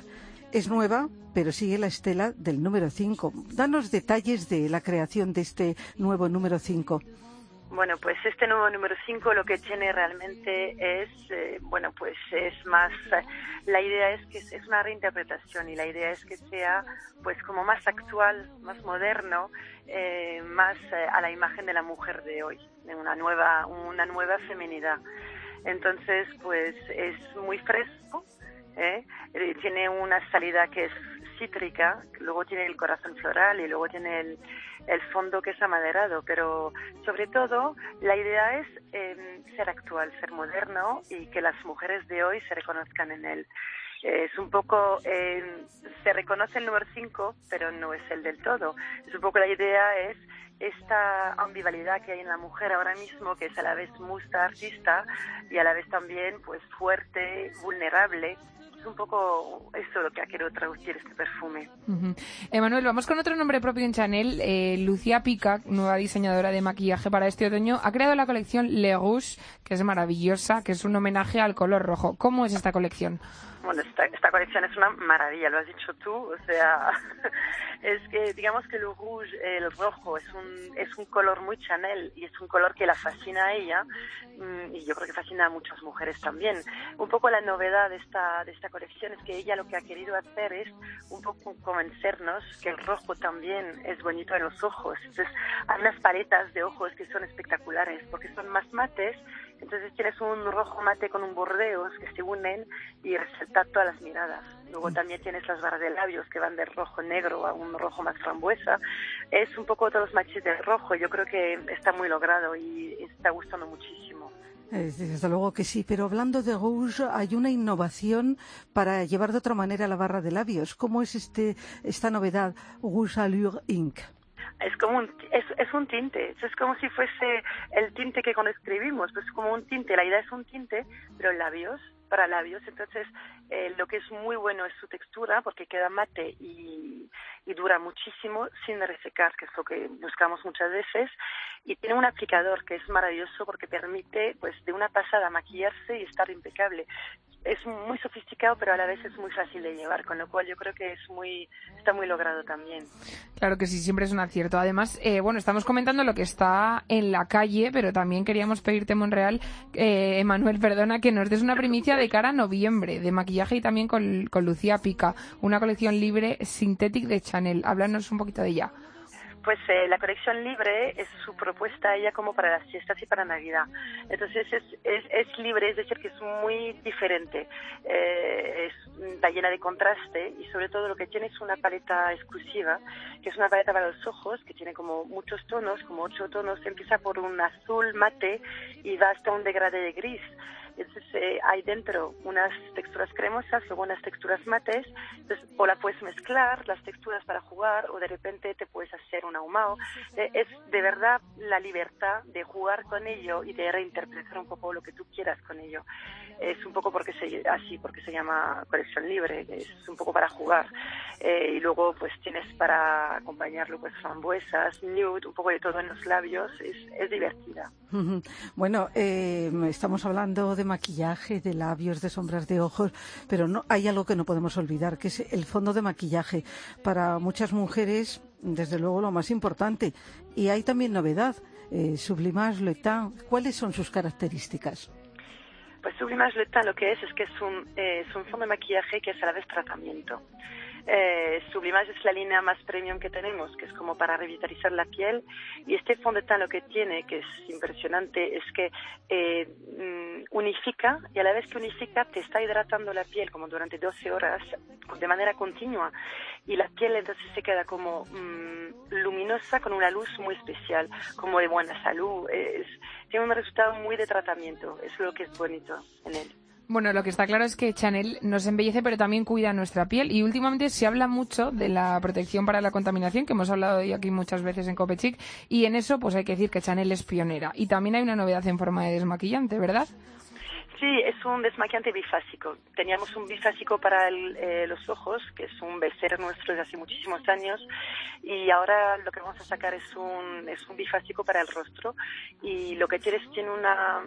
Es 0.55 0.69
nueva, 0.69 1.09
pero 1.35 1.51
sigue 1.51 1.79
la 1.79 1.89
estela 1.89 2.31
del 2.37 2.63
número 2.63 2.89
5. 2.89 3.33
Danos 3.57 3.91
detalles 3.91 4.49
de 4.49 4.69
la 4.69 4.81
creación 4.81 5.33
de 5.33 5.41
este 5.41 5.75
nuevo 5.97 6.29
número 6.29 6.61
5. 6.61 7.01
Bueno, 7.71 7.97
pues 8.01 8.17
este 8.25 8.47
nuevo 8.47 8.71
número 8.71 8.95
5 9.05 9.35
lo 9.35 9.45
que 9.45 9.59
tiene 9.59 9.91
realmente 9.91 10.77
es, 10.79 11.11
eh, 11.33 11.59
bueno, 11.61 11.91
pues 11.99 12.15
es 12.31 12.55
más, 12.67 12.93
eh, 13.11 13.27
la 13.67 13.81
idea 13.81 14.13
es 14.13 14.25
que 14.27 14.39
es, 14.39 14.67
una 14.69 14.85
reinterpretación 14.85 15.69
y 15.71 15.75
la 15.75 15.87
idea 15.87 16.13
es 16.13 16.25
que 16.25 16.37
sea 16.37 16.85
pues 17.25 17.37
como 17.43 17.65
más 17.65 17.85
actual, 17.89 18.49
más 18.61 18.81
moderno, 18.85 19.51
eh, 19.89 20.41
más 20.45 20.77
eh, 20.93 21.07
a 21.13 21.21
la 21.21 21.33
imagen 21.33 21.67
de 21.67 21.73
la 21.73 21.83
mujer 21.83 22.23
de 22.23 22.45
hoy, 22.45 22.61
de 22.85 22.95
una 22.95 23.17
nueva, 23.17 23.67
una 23.67 24.07
nueva 24.07 24.39
feminidad. 24.47 25.01
Entonces, 25.65 26.29
pues 26.45 26.77
es 26.95 27.17
muy 27.35 27.59
fresco, 27.59 28.25
¿eh? 28.77 29.05
Eh, 29.35 29.55
tiene 29.61 29.89
una 29.89 30.21
salida 30.31 30.69
que 30.69 30.87
es 30.87 30.93
cítrica, 31.39 32.03
luego 32.21 32.45
tiene 32.45 32.67
el 32.67 32.77
corazón 32.77 33.17
floral 33.17 33.61
y 33.61 33.69
luego 33.69 33.89
tiene 33.89 34.21
el, 34.21 34.39
el 34.87 35.01
fondo 35.13 35.43
que 35.43 35.51
es 35.51 35.63
amaderado, 35.63 36.23
pero 36.23 36.73
sobre 37.05 37.27
todo 37.27 37.77
la 38.01 38.17
idea 38.17 38.59
es 38.61 38.67
eh, 38.93 39.43
ser 39.57 39.69
actual, 39.69 40.13
ser 40.21 40.31
moderno 40.33 41.03
y 41.11 41.27
que 41.27 41.41
las 41.41 41.57
mujeres 41.65 42.07
de 42.09 42.25
hoy 42.25 42.41
se 42.43 42.55
reconozcan 42.55 43.11
en 43.11 43.25
él. 43.25 43.47
Es 44.03 44.37
un 44.39 44.51
poco, 44.51 44.99
eh, 45.05 45.65
se 46.03 46.13
reconoce 46.13 46.59
el 46.59 46.67
número 46.67 46.85
5, 46.93 47.35
pero 47.49 47.73
no 47.73 47.95
es 47.95 48.03
el 48.11 48.23
del 48.23 48.37
todo. 48.43 48.75
Es 49.07 49.15
un 49.15 49.21
poco 49.23 49.39
la 49.39 49.47
idea 49.47 49.99
es 50.01 50.17
esta 50.61 51.33
ambivalidad 51.35 52.03
que 52.03 52.13
hay 52.13 52.21
en 52.21 52.29
la 52.29 52.37
mujer 52.37 52.73
ahora 52.73 52.95
mismo, 52.95 53.37
que 53.37 53.47
es 53.47 53.59
a 53.59 53.63
la 53.63 53.75
vez 53.75 53.91
musta, 54.01 54.45
artista 54.45 55.05
y 55.51 55.59
a 55.59 55.65
la 55.65 55.73
vez 55.73 55.89
también 55.89 56.41
pues 56.43 56.63
fuerte, 56.79 57.53
vulnerable. 57.63 58.37
Es 58.79 58.87
un 58.87 58.95
poco 58.95 59.71
eso 59.75 60.01
lo 60.01 60.11
que 60.11 60.21
ha 60.21 60.27
querido 60.27 60.51
traducir 60.51 60.97
este 60.97 61.15
perfume. 61.15 61.71
Ujú. 61.89 62.15
Emanuel, 62.53 62.85
vamos 62.85 63.07
con 63.07 63.19
otro 63.19 63.35
nombre 63.35 63.61
propio 63.61 63.85
en 63.85 63.93
Chanel. 63.93 64.41
Eh, 64.43 64.77
Lucía 64.79 65.23
Pica, 65.23 65.61
nueva 65.65 65.97
diseñadora 65.97 66.51
de 66.51 66.61
maquillaje 66.61 67.11
para 67.11 67.27
este 67.27 67.47
otoño, 67.47 67.81
ha 67.83 67.93
creado 67.93 68.15
la 68.15 68.27
colección 68.27 68.83
Le 68.83 68.95
Rouge, 68.95 69.41
que 69.65 69.75
es 69.75 69.83
maravillosa, 69.83 70.63
que 70.63 70.73
es 70.73 70.85
un 70.85 70.95
homenaje 70.97 71.41
al 71.41 71.55
color 71.55 71.83
rojo. 71.83 72.17
¿Cómo 72.19 72.45
es 72.45 72.55
esta 72.55 72.73
colección? 72.73 73.21
Bueno, 73.65 73.81
esta, 73.81 74.05
esta 74.05 74.31
colección 74.31 74.63
es 74.65 74.77
una 74.77 74.91
maravilla, 74.91 75.49
lo 75.49 75.59
has 75.59 75.67
dicho 75.67 75.95
tú, 75.95 76.13
o 76.13 76.37
sea, 76.45 76.93
es 77.83 78.07
que 78.11 78.35
digamos 78.35 78.67
que 78.69 78.77
el 78.77 78.83
rouge, 78.83 79.57
el 79.57 79.71
rojo, 79.73 80.19
es 80.19 80.29
un, 80.35 80.44
es 80.77 80.97
un 80.99 81.05
color 81.07 81.41
muy 81.41 81.57
Chanel 81.59 82.13
y 82.17 82.25
es 82.25 82.41
un 82.41 82.49
color 82.49 82.75
que 82.75 82.87
la 82.87 82.95
fascina 82.95 83.47
a 83.47 83.55
ella 83.55 83.85
mm, 84.37 84.75
y 84.75 84.85
yo 84.85 84.95
creo 84.95 85.07
que 85.07 85.13
fascina 85.13 85.47
a 85.47 85.51
muchas 85.51 85.83
mujeres 85.83 86.21
también. 86.21 86.57
Un 86.99 87.09
poco 87.09 87.31
la 87.31 87.41
novedad 87.41 87.91
de 87.91 87.97
esta, 87.97 88.45
de 88.45 88.53
esta 88.53 88.69
colección 88.69 89.13
es 89.13 89.23
que 89.25 89.37
ella 89.37 89.57
lo 89.57 89.67
que 89.67 89.77
ha 89.77 89.81
querido 89.81 90.17
hacer 90.17 90.53
es 90.53 90.69
un 91.11 91.23
poco 91.23 91.55
convencernos 91.63 92.45
que 92.63 92.71
el 92.71 92.79
rojo 92.79 93.15
también 93.15 93.83
es 93.85 94.03
bonito 94.03 94.35
en 94.35 94.45
los 94.45 94.63
ojos. 94.63 94.99
Entonces, 95.05 95.29
hay 95.67 95.81
unas 95.81 95.99
paletas 96.01 96.53
de 96.55 96.65
ojos 96.65 96.93
que 96.97 97.07
son 97.07 97.25
espectaculares 97.25 98.03
porque 98.11 98.33
son 98.35 98.49
más 98.49 98.71
mates 98.73 99.17
entonces 99.65 99.95
tienes 99.95 100.21
un 100.21 100.45
rojo 100.53 100.83
mate 100.83 101.09
con 101.09 101.23
un 101.23 101.35
bordeos 101.35 101.91
que 101.99 102.13
se 102.13 102.23
unen 102.23 102.67
y 103.03 103.17
resaltan 103.17 103.67
todas 103.73 103.95
las 103.95 104.01
miradas. 104.03 104.43
Luego 104.71 104.91
también 104.91 105.23
tienes 105.23 105.47
las 105.49 105.61
barras 105.63 105.81
de 105.81 105.89
labios 105.89 106.29
que 106.29 106.39
van 106.39 106.55
del 106.55 106.67
rojo 106.67 107.01
negro 107.01 107.47
a 107.47 107.55
un 107.55 107.73
rojo 107.79 108.03
más 108.03 108.17
frambuesa. 108.19 108.79
Es 109.31 109.57
un 109.57 109.65
poco 109.65 109.91
todos 109.91 110.07
los 110.07 110.15
matices 110.15 110.45
del 110.45 110.59
rojo. 110.59 110.95
Yo 110.95 111.09
creo 111.09 111.25
que 111.25 111.55
está 111.73 111.93
muy 111.93 112.09
logrado 112.09 112.55
y 112.55 112.95
está 113.11 113.31
gustando 113.31 113.67
muchísimo. 113.67 114.31
Eh, 114.71 114.93
Desde 114.97 115.29
luego 115.29 115.53
que 115.53 115.65
sí, 115.65 115.83
pero 115.87 116.05
hablando 116.05 116.43
de 116.43 116.53
rouge, 116.53 117.05
hay 117.11 117.35
una 117.35 117.51
innovación 117.51 118.37
para 118.75 119.05
llevar 119.05 119.33
de 119.33 119.39
otra 119.39 119.55
manera 119.55 119.89
la 119.89 119.97
barra 119.97 120.21
de 120.21 120.31
labios. 120.31 120.75
¿Cómo 120.75 121.01
es 121.01 121.15
este, 121.15 121.57
esta 121.83 122.11
novedad 122.11 122.55
Rouge 122.83 123.21
Allure 123.21 123.61
Ink? 123.67 124.01
Es 124.61 124.77
como 124.77 124.99
un, 124.99 125.11
es, 125.31 125.45
es 125.59 125.73
un 125.73 125.87
tinte, 125.87 126.35
es 126.41 126.57
como 126.57 126.75
si 126.77 126.89
fuese 126.91 127.43
el 127.73 127.93
tinte 127.95 128.23
que 128.23 128.35
cuando 128.35 128.51
escribimos, 128.51 129.13
pues 129.13 129.31
como 129.33 129.53
un 129.53 129.67
tinte, 129.67 129.97
la 129.97 130.05
idea 130.05 130.21
es 130.21 130.33
un 130.33 130.45
tinte, 130.45 130.85
pero 131.17 131.33
labios, 131.33 131.81
para 132.09 132.27
labios, 132.27 132.63
entonces 132.67 133.07
eh, 133.51 133.75
lo 133.77 133.87
que 133.87 133.97
es 133.97 134.11
muy 134.11 134.37
bueno 134.37 134.65
es 134.65 134.73
su 134.81 134.87
textura 134.87 135.43
porque 135.43 135.67
queda 135.67 135.89
mate 135.89 136.37
y, 136.39 137.11
y 137.47 137.55
dura 137.55 137.79
muchísimo 137.79 138.49
sin 138.65 138.81
resecar, 138.81 139.35
que 139.37 139.47
es 139.47 139.51
lo 139.57 139.65
que 139.65 139.89
buscamos 140.01 140.45
muchas 140.45 140.71
veces, 140.71 141.11
y 141.65 141.77
tiene 141.77 141.97
un 141.97 142.05
aplicador 142.05 142.65
que 142.65 142.77
es 142.77 142.89
maravilloso 142.89 143.45
porque 143.45 143.67
permite 143.67 144.37
pues 144.41 144.55
de 144.65 144.73
una 144.73 144.89
pasada 144.89 145.31
maquillarse 145.31 145.99
y 145.99 146.03
estar 146.03 146.31
impecable. 146.31 146.87
Es 147.45 147.59
muy 147.67 147.99
sofisticado, 147.99 148.57
pero 148.59 148.73
a 148.73 148.77
la 148.77 148.87
vez 148.87 149.05
es 149.05 149.15
muy 149.19 149.31
fácil 149.31 149.63
de 149.63 149.75
llevar, 149.75 150.05
con 150.05 150.17
lo 150.17 150.27
cual 150.29 150.47
yo 150.47 150.57
creo 150.57 150.73
que 150.73 150.93
es 150.93 151.11
muy, 151.11 151.47
está 151.77 151.93
muy 151.93 152.07
logrado 152.07 152.43
también. 152.45 152.85
Claro 153.39 153.59
que 153.59 153.67
sí, 153.67 153.79
siempre 153.79 154.07
es 154.07 154.13
un 154.13 154.21
acierto. 154.21 154.59
Además, 154.59 154.99
eh, 155.03 155.21
bueno, 155.21 155.39
estamos 155.39 155.65
comentando 155.65 156.05
lo 156.05 156.15
que 156.15 156.23
está 156.23 156.85
en 156.89 157.13
la 157.13 157.27
calle, 157.27 157.71
pero 157.71 157.93
también 157.93 158.25
queríamos 158.25 158.63
pedirte, 158.63 158.95
Monreal, 158.95 159.41
eh, 159.75 160.25
perdona, 160.59 161.01
que 161.01 161.13
nos 161.13 161.29
des 161.29 161.43
una 161.43 161.55
primicia 161.55 161.97
de 161.97 162.09
cara 162.09 162.31
a 162.31 162.33
noviembre, 162.33 163.01
de 163.01 163.13
maquillaje 163.13 163.57
y 163.57 163.61
también 163.61 163.89
con, 163.89 164.27
con 164.27 164.47
Lucía 164.47 164.79
Pica, 164.79 165.15
una 165.43 165.61
colección 165.61 166.01
libre 166.01 166.39
Synthetic 166.41 167.05
de 167.07 167.21
Chanel. 167.21 167.63
Háblanos 167.67 168.11
un 168.11 168.19
poquito 168.19 168.41
de 168.41 168.49
ella. 168.49 168.73
Pues 169.45 169.59
eh, 169.69 169.87
la 169.89 169.99
colección 169.99 170.43
libre 170.43 170.95
es 170.97 171.07
su 171.23 171.37
propuesta 171.37 171.95
ella 171.95 172.13
como 172.13 172.33
para 172.33 172.59
las 172.59 172.67
fiestas 172.71 173.01
y 173.03 173.05
para 173.05 173.27
Navidad. 173.27 173.67
Entonces 174.09 174.47
es, 174.51 174.63
es, 174.85 175.05
es 175.11 175.39
libre, 175.39 175.69
es 175.69 175.77
decir, 175.77 175.99
que 175.99 176.09
es 176.09 176.21
muy 176.43 176.73
diferente. 176.83 177.47
Eh, 177.85 178.71
es, 178.71 179.05
está 179.15 179.29
llena 179.29 179.51
de 179.51 179.59
contraste 179.59 180.33
y 180.41 180.47
sobre 180.47 180.71
todo 180.71 180.89
lo 180.89 180.97
que 180.97 181.07
tiene 181.07 181.27
es 181.27 181.41
una 181.43 181.57
paleta 181.57 182.13
exclusiva, 182.15 182.81
que 183.23 183.29
es 183.29 183.37
una 183.37 183.51
paleta 183.51 183.75
para 183.75 183.89
los 183.89 184.07
ojos, 184.07 184.43
que 184.45 184.55
tiene 184.55 184.73
como 184.73 185.05
muchos 185.05 185.47
tonos, 185.47 185.83
como 185.83 186.05
ocho 186.05 186.31
tonos. 186.31 186.65
Empieza 186.65 186.97
por 186.97 187.19
un 187.19 187.39
azul 187.39 187.93
mate 187.93 188.41
y 188.83 188.97
va 188.97 189.11
hasta 189.11 189.31
un 189.31 189.45
degradé 189.45 189.79
de 189.79 189.93
gris. 189.93 190.23
Entonces 190.77 191.05
hay 191.45 191.63
dentro 191.63 192.15
unas 192.25 192.53
texturas 192.75 193.11
cremosas, 193.15 193.63
luego 193.69 193.83
unas 193.83 194.03
texturas 194.03 194.45
mates, 194.47 194.87
entonces 195.17 195.49
o 195.57 195.67
la 195.67 195.77
puedes 195.77 196.01
mezclar, 196.03 196.67
las 196.67 196.83
texturas 196.83 197.25
para 197.25 197.41
jugar, 197.41 197.91
o 197.91 197.99
de 197.99 198.07
repente 198.07 198.55
te 198.55 198.67
puedes 198.67 198.93
hacer 198.95 199.25
un 199.25 199.37
ahumado. 199.37 199.77
Eh, 200.17 200.31
es 200.35 200.49
de 200.71 200.83
verdad 200.83 201.21
la 201.39 201.61
libertad 201.61 202.23
de 202.25 202.43
jugar 202.43 202.85
con 202.85 203.07
ello 203.07 203.45
y 203.45 203.53
de 203.53 203.71
reinterpretar 203.71 204.39
un 204.39 204.47
poco 204.47 204.73
lo 204.73 204.83
que 204.83 204.93
tú 204.93 205.05
quieras 205.15 205.41
con 205.43 205.61
ello. 205.61 205.85
Es 206.41 206.65
un 206.67 206.73
poco 206.73 206.91
porque 206.91 207.13
se, 207.13 207.49
así, 207.49 207.79
porque 207.79 208.01
se 208.03 208.13
llama 208.13 208.65
colección 208.69 209.09
libre, 209.09 209.47
es 209.49 209.89
un 209.89 209.97
poco 209.97 210.13
para 210.13 210.29
jugar. 210.29 210.67
Eh, 211.21 211.53
y 211.57 211.61
luego 211.61 211.95
pues 211.95 212.13
tienes 212.23 212.53
para 212.55 213.17
acompañarlo 213.17 213.79
pues 213.79 213.95
frambuesas, 214.03 214.83
nude, 214.83 215.27
un 215.27 215.35
poco 215.35 215.51
de 215.51 215.61
todo 215.61 215.79
en 215.79 215.89
los 215.89 216.05
labios, 216.07 216.51
es, 216.61 216.77
es 216.99 217.11
divertida. 217.11 217.71
Bueno, 218.57 218.89
eh, 218.95 219.51
estamos 219.69 220.05
hablando 220.05 220.57
de 220.57 220.65
maquillaje, 220.65 221.41
de 221.41 221.55
labios, 221.55 222.01
de 222.01 222.11
sombras 222.11 222.47
de 222.47 222.61
ojos, 222.61 222.93
pero 223.29 223.49
no 223.49 223.65
hay 223.69 223.89
algo 223.89 224.05
que 224.05 224.17
no 224.17 224.25
podemos 224.25 224.57
olvidar, 224.57 224.99
que 224.99 225.09
es 225.09 225.21
el 225.33 225.45
fondo 225.45 225.73
de 225.73 225.83
maquillaje. 225.83 226.45
Para 226.83 227.19
muchas 227.19 227.53
mujeres, 227.53 228.23
desde 228.43 228.79
luego, 228.79 229.01
lo 229.01 229.11
más 229.11 229.31
importante. 229.31 229.93
Y 230.35 230.49
hay 230.49 230.63
también 230.63 230.93
novedad. 230.93 231.37
Eh, 231.71 231.97
Sublimage 231.97 232.63
Le 232.63 232.75
Teint, 232.75 233.23
¿cuáles 233.29 233.57
son 233.57 233.73
sus 233.73 233.91
características? 233.91 234.91
Pues 235.83 235.95
Sublimage 235.97 236.39
lo 236.65 236.75
que 236.75 236.93
es 236.93 237.03
es 237.03 237.13
que 237.15 237.25
es 237.25 237.41
un, 237.41 237.69
eh, 237.77 238.05
es 238.07 238.17
un 238.17 238.25
fondo 238.25 238.41
de 238.41 238.47
maquillaje 238.47 239.01
que 239.01 239.11
es 239.11 239.23
a 239.23 239.27
la 239.27 239.33
vez 239.33 239.47
tratamiento. 239.47 240.21
Eh, 240.87 241.43
Sublimage 241.53 241.93
es 241.93 242.05
la 242.05 242.13
línea 242.13 242.43
más 242.43 242.63
premium 242.65 242.99
que 242.99 243.11
tenemos, 243.11 243.57
que 243.57 243.65
es 243.65 243.73
como 243.73 243.97
para 243.97 244.17
revitalizar 244.17 244.73
la 244.73 244.85
piel. 244.85 245.25
Y 245.67 245.75
este 245.75 245.97
fond 245.97 246.17
de 246.17 246.23
teint 246.23 246.41
lo 246.41 246.49
que 246.49 246.61
tiene, 246.63 247.05
que 247.05 247.19
es 247.19 247.27
impresionante, 247.49 248.37
es 248.37 248.45
que 248.53 248.71
eh, 249.09 249.47
mm, 249.79 250.25
unifica 250.37 250.99
y 251.15 251.19
a 251.19 251.23
la 251.23 251.33
vez 251.33 251.47
que 251.47 251.59
unifica 251.59 252.05
te 252.05 252.21
está 252.21 252.43
hidratando 252.43 252.93
la 252.93 253.05
piel 253.05 253.31
como 253.31 253.49
durante 253.49 253.79
12 253.79 254.13
horas 254.13 254.43
de 254.99 255.09
manera 255.09 255.35
continua. 255.35 255.91
Y 256.47 256.57
la 256.57 256.69
piel 256.69 256.97
entonces 256.97 257.25
se 257.35 257.43
queda 257.43 257.65
como 257.65 258.05
mm, 258.05 258.91
luminosa 258.91 259.61
con 259.61 259.73
una 259.73 259.91
luz 259.91 260.09
muy 260.19 260.35
especial, 260.35 260.91
como 261.17 261.39
de 261.39 261.49
buena 261.49 261.83
salud. 261.83 262.29
Es, 262.31 262.67
tiene 263.09 263.25
un 263.25 263.33
resultado 263.33 263.75
muy 263.81 263.97
de 263.97 264.07
tratamiento. 264.07 264.79
Es 264.83 264.99
lo 264.99 265.13
que 265.13 265.25
es 265.25 265.39
bonito 265.39 265.79
en 266.05 266.15
él. 266.17 266.44
Bueno, 266.67 266.95
lo 266.95 267.03
que 267.03 267.11
está 267.11 267.27
claro 267.27 267.45
es 267.45 267.57
que 267.57 267.75
Chanel 267.75 268.19
nos 268.23 268.47
embellece, 268.47 268.83
pero 268.83 268.97
también 268.97 269.27
cuida 269.27 269.53
nuestra 269.53 269.87
piel. 269.87 270.11
Y 270.11 270.23
últimamente 270.23 270.71
se 270.71 270.87
habla 270.87 271.07
mucho 271.07 271.51
de 271.51 271.69
la 271.69 271.99
protección 272.01 272.47
para 272.47 272.63
la 272.63 272.71
contaminación, 272.71 273.27
que 273.27 273.35
hemos 273.35 273.51
hablado 273.51 273.81
hoy 273.81 273.93
aquí 273.93 274.11
muchas 274.11 274.43
veces 274.43 274.67
en 274.67 274.75
Copechic. 274.75 275.19
Y 275.51 275.67
en 275.67 275.77
eso, 275.77 275.99
pues 275.99 276.15
hay 276.15 276.25
que 276.25 276.33
decir 276.33 276.49
que 276.49 276.63
Chanel 276.63 276.91
es 276.91 277.03
pionera. 277.03 277.53
Y 277.55 277.67
también 277.67 277.97
hay 277.97 278.03
una 278.03 278.17
novedad 278.17 278.47
en 278.47 278.59
forma 278.59 278.87
de 278.87 278.93
desmaquillante, 278.93 279.59
¿verdad? 279.59 279.89
Sí, 280.81 281.01
es 281.05 281.25
un 281.25 281.41
desmaquillante 281.43 281.93
bifásico. 281.93 282.57
Teníamos 282.75 283.15
un 283.15 283.29
bifásico 283.29 283.79
para 283.79 284.09
el- 284.09 284.37
eh, 284.37 284.67
los 284.67 284.89
ojos, 284.89 285.23
que 285.37 285.45
es 285.45 285.63
un 285.63 285.79
bestseller 285.79 286.19
nuestro 286.19 286.53
de 286.55 286.63
hace 286.63 286.77
muchísimos 286.77 287.27
años, 287.29 287.65
y 288.23 288.51
ahora 288.51 288.97
lo 288.99 289.13
que 289.13 289.21
vamos 289.21 289.41
a 289.41 289.45
sacar 289.45 289.73
es 289.73 289.95
un, 289.95 290.49
es 290.49 290.67
un 290.69 290.77
bifásico 290.77 291.25
para 291.25 291.41
el 291.43 291.47
rostro. 291.49 291.95
Y 292.43 292.75
lo 292.75 292.89
que 292.89 292.99
tiene 292.99 293.19
es, 293.19 293.31
tiene 293.31 293.51
una, 293.51 294.03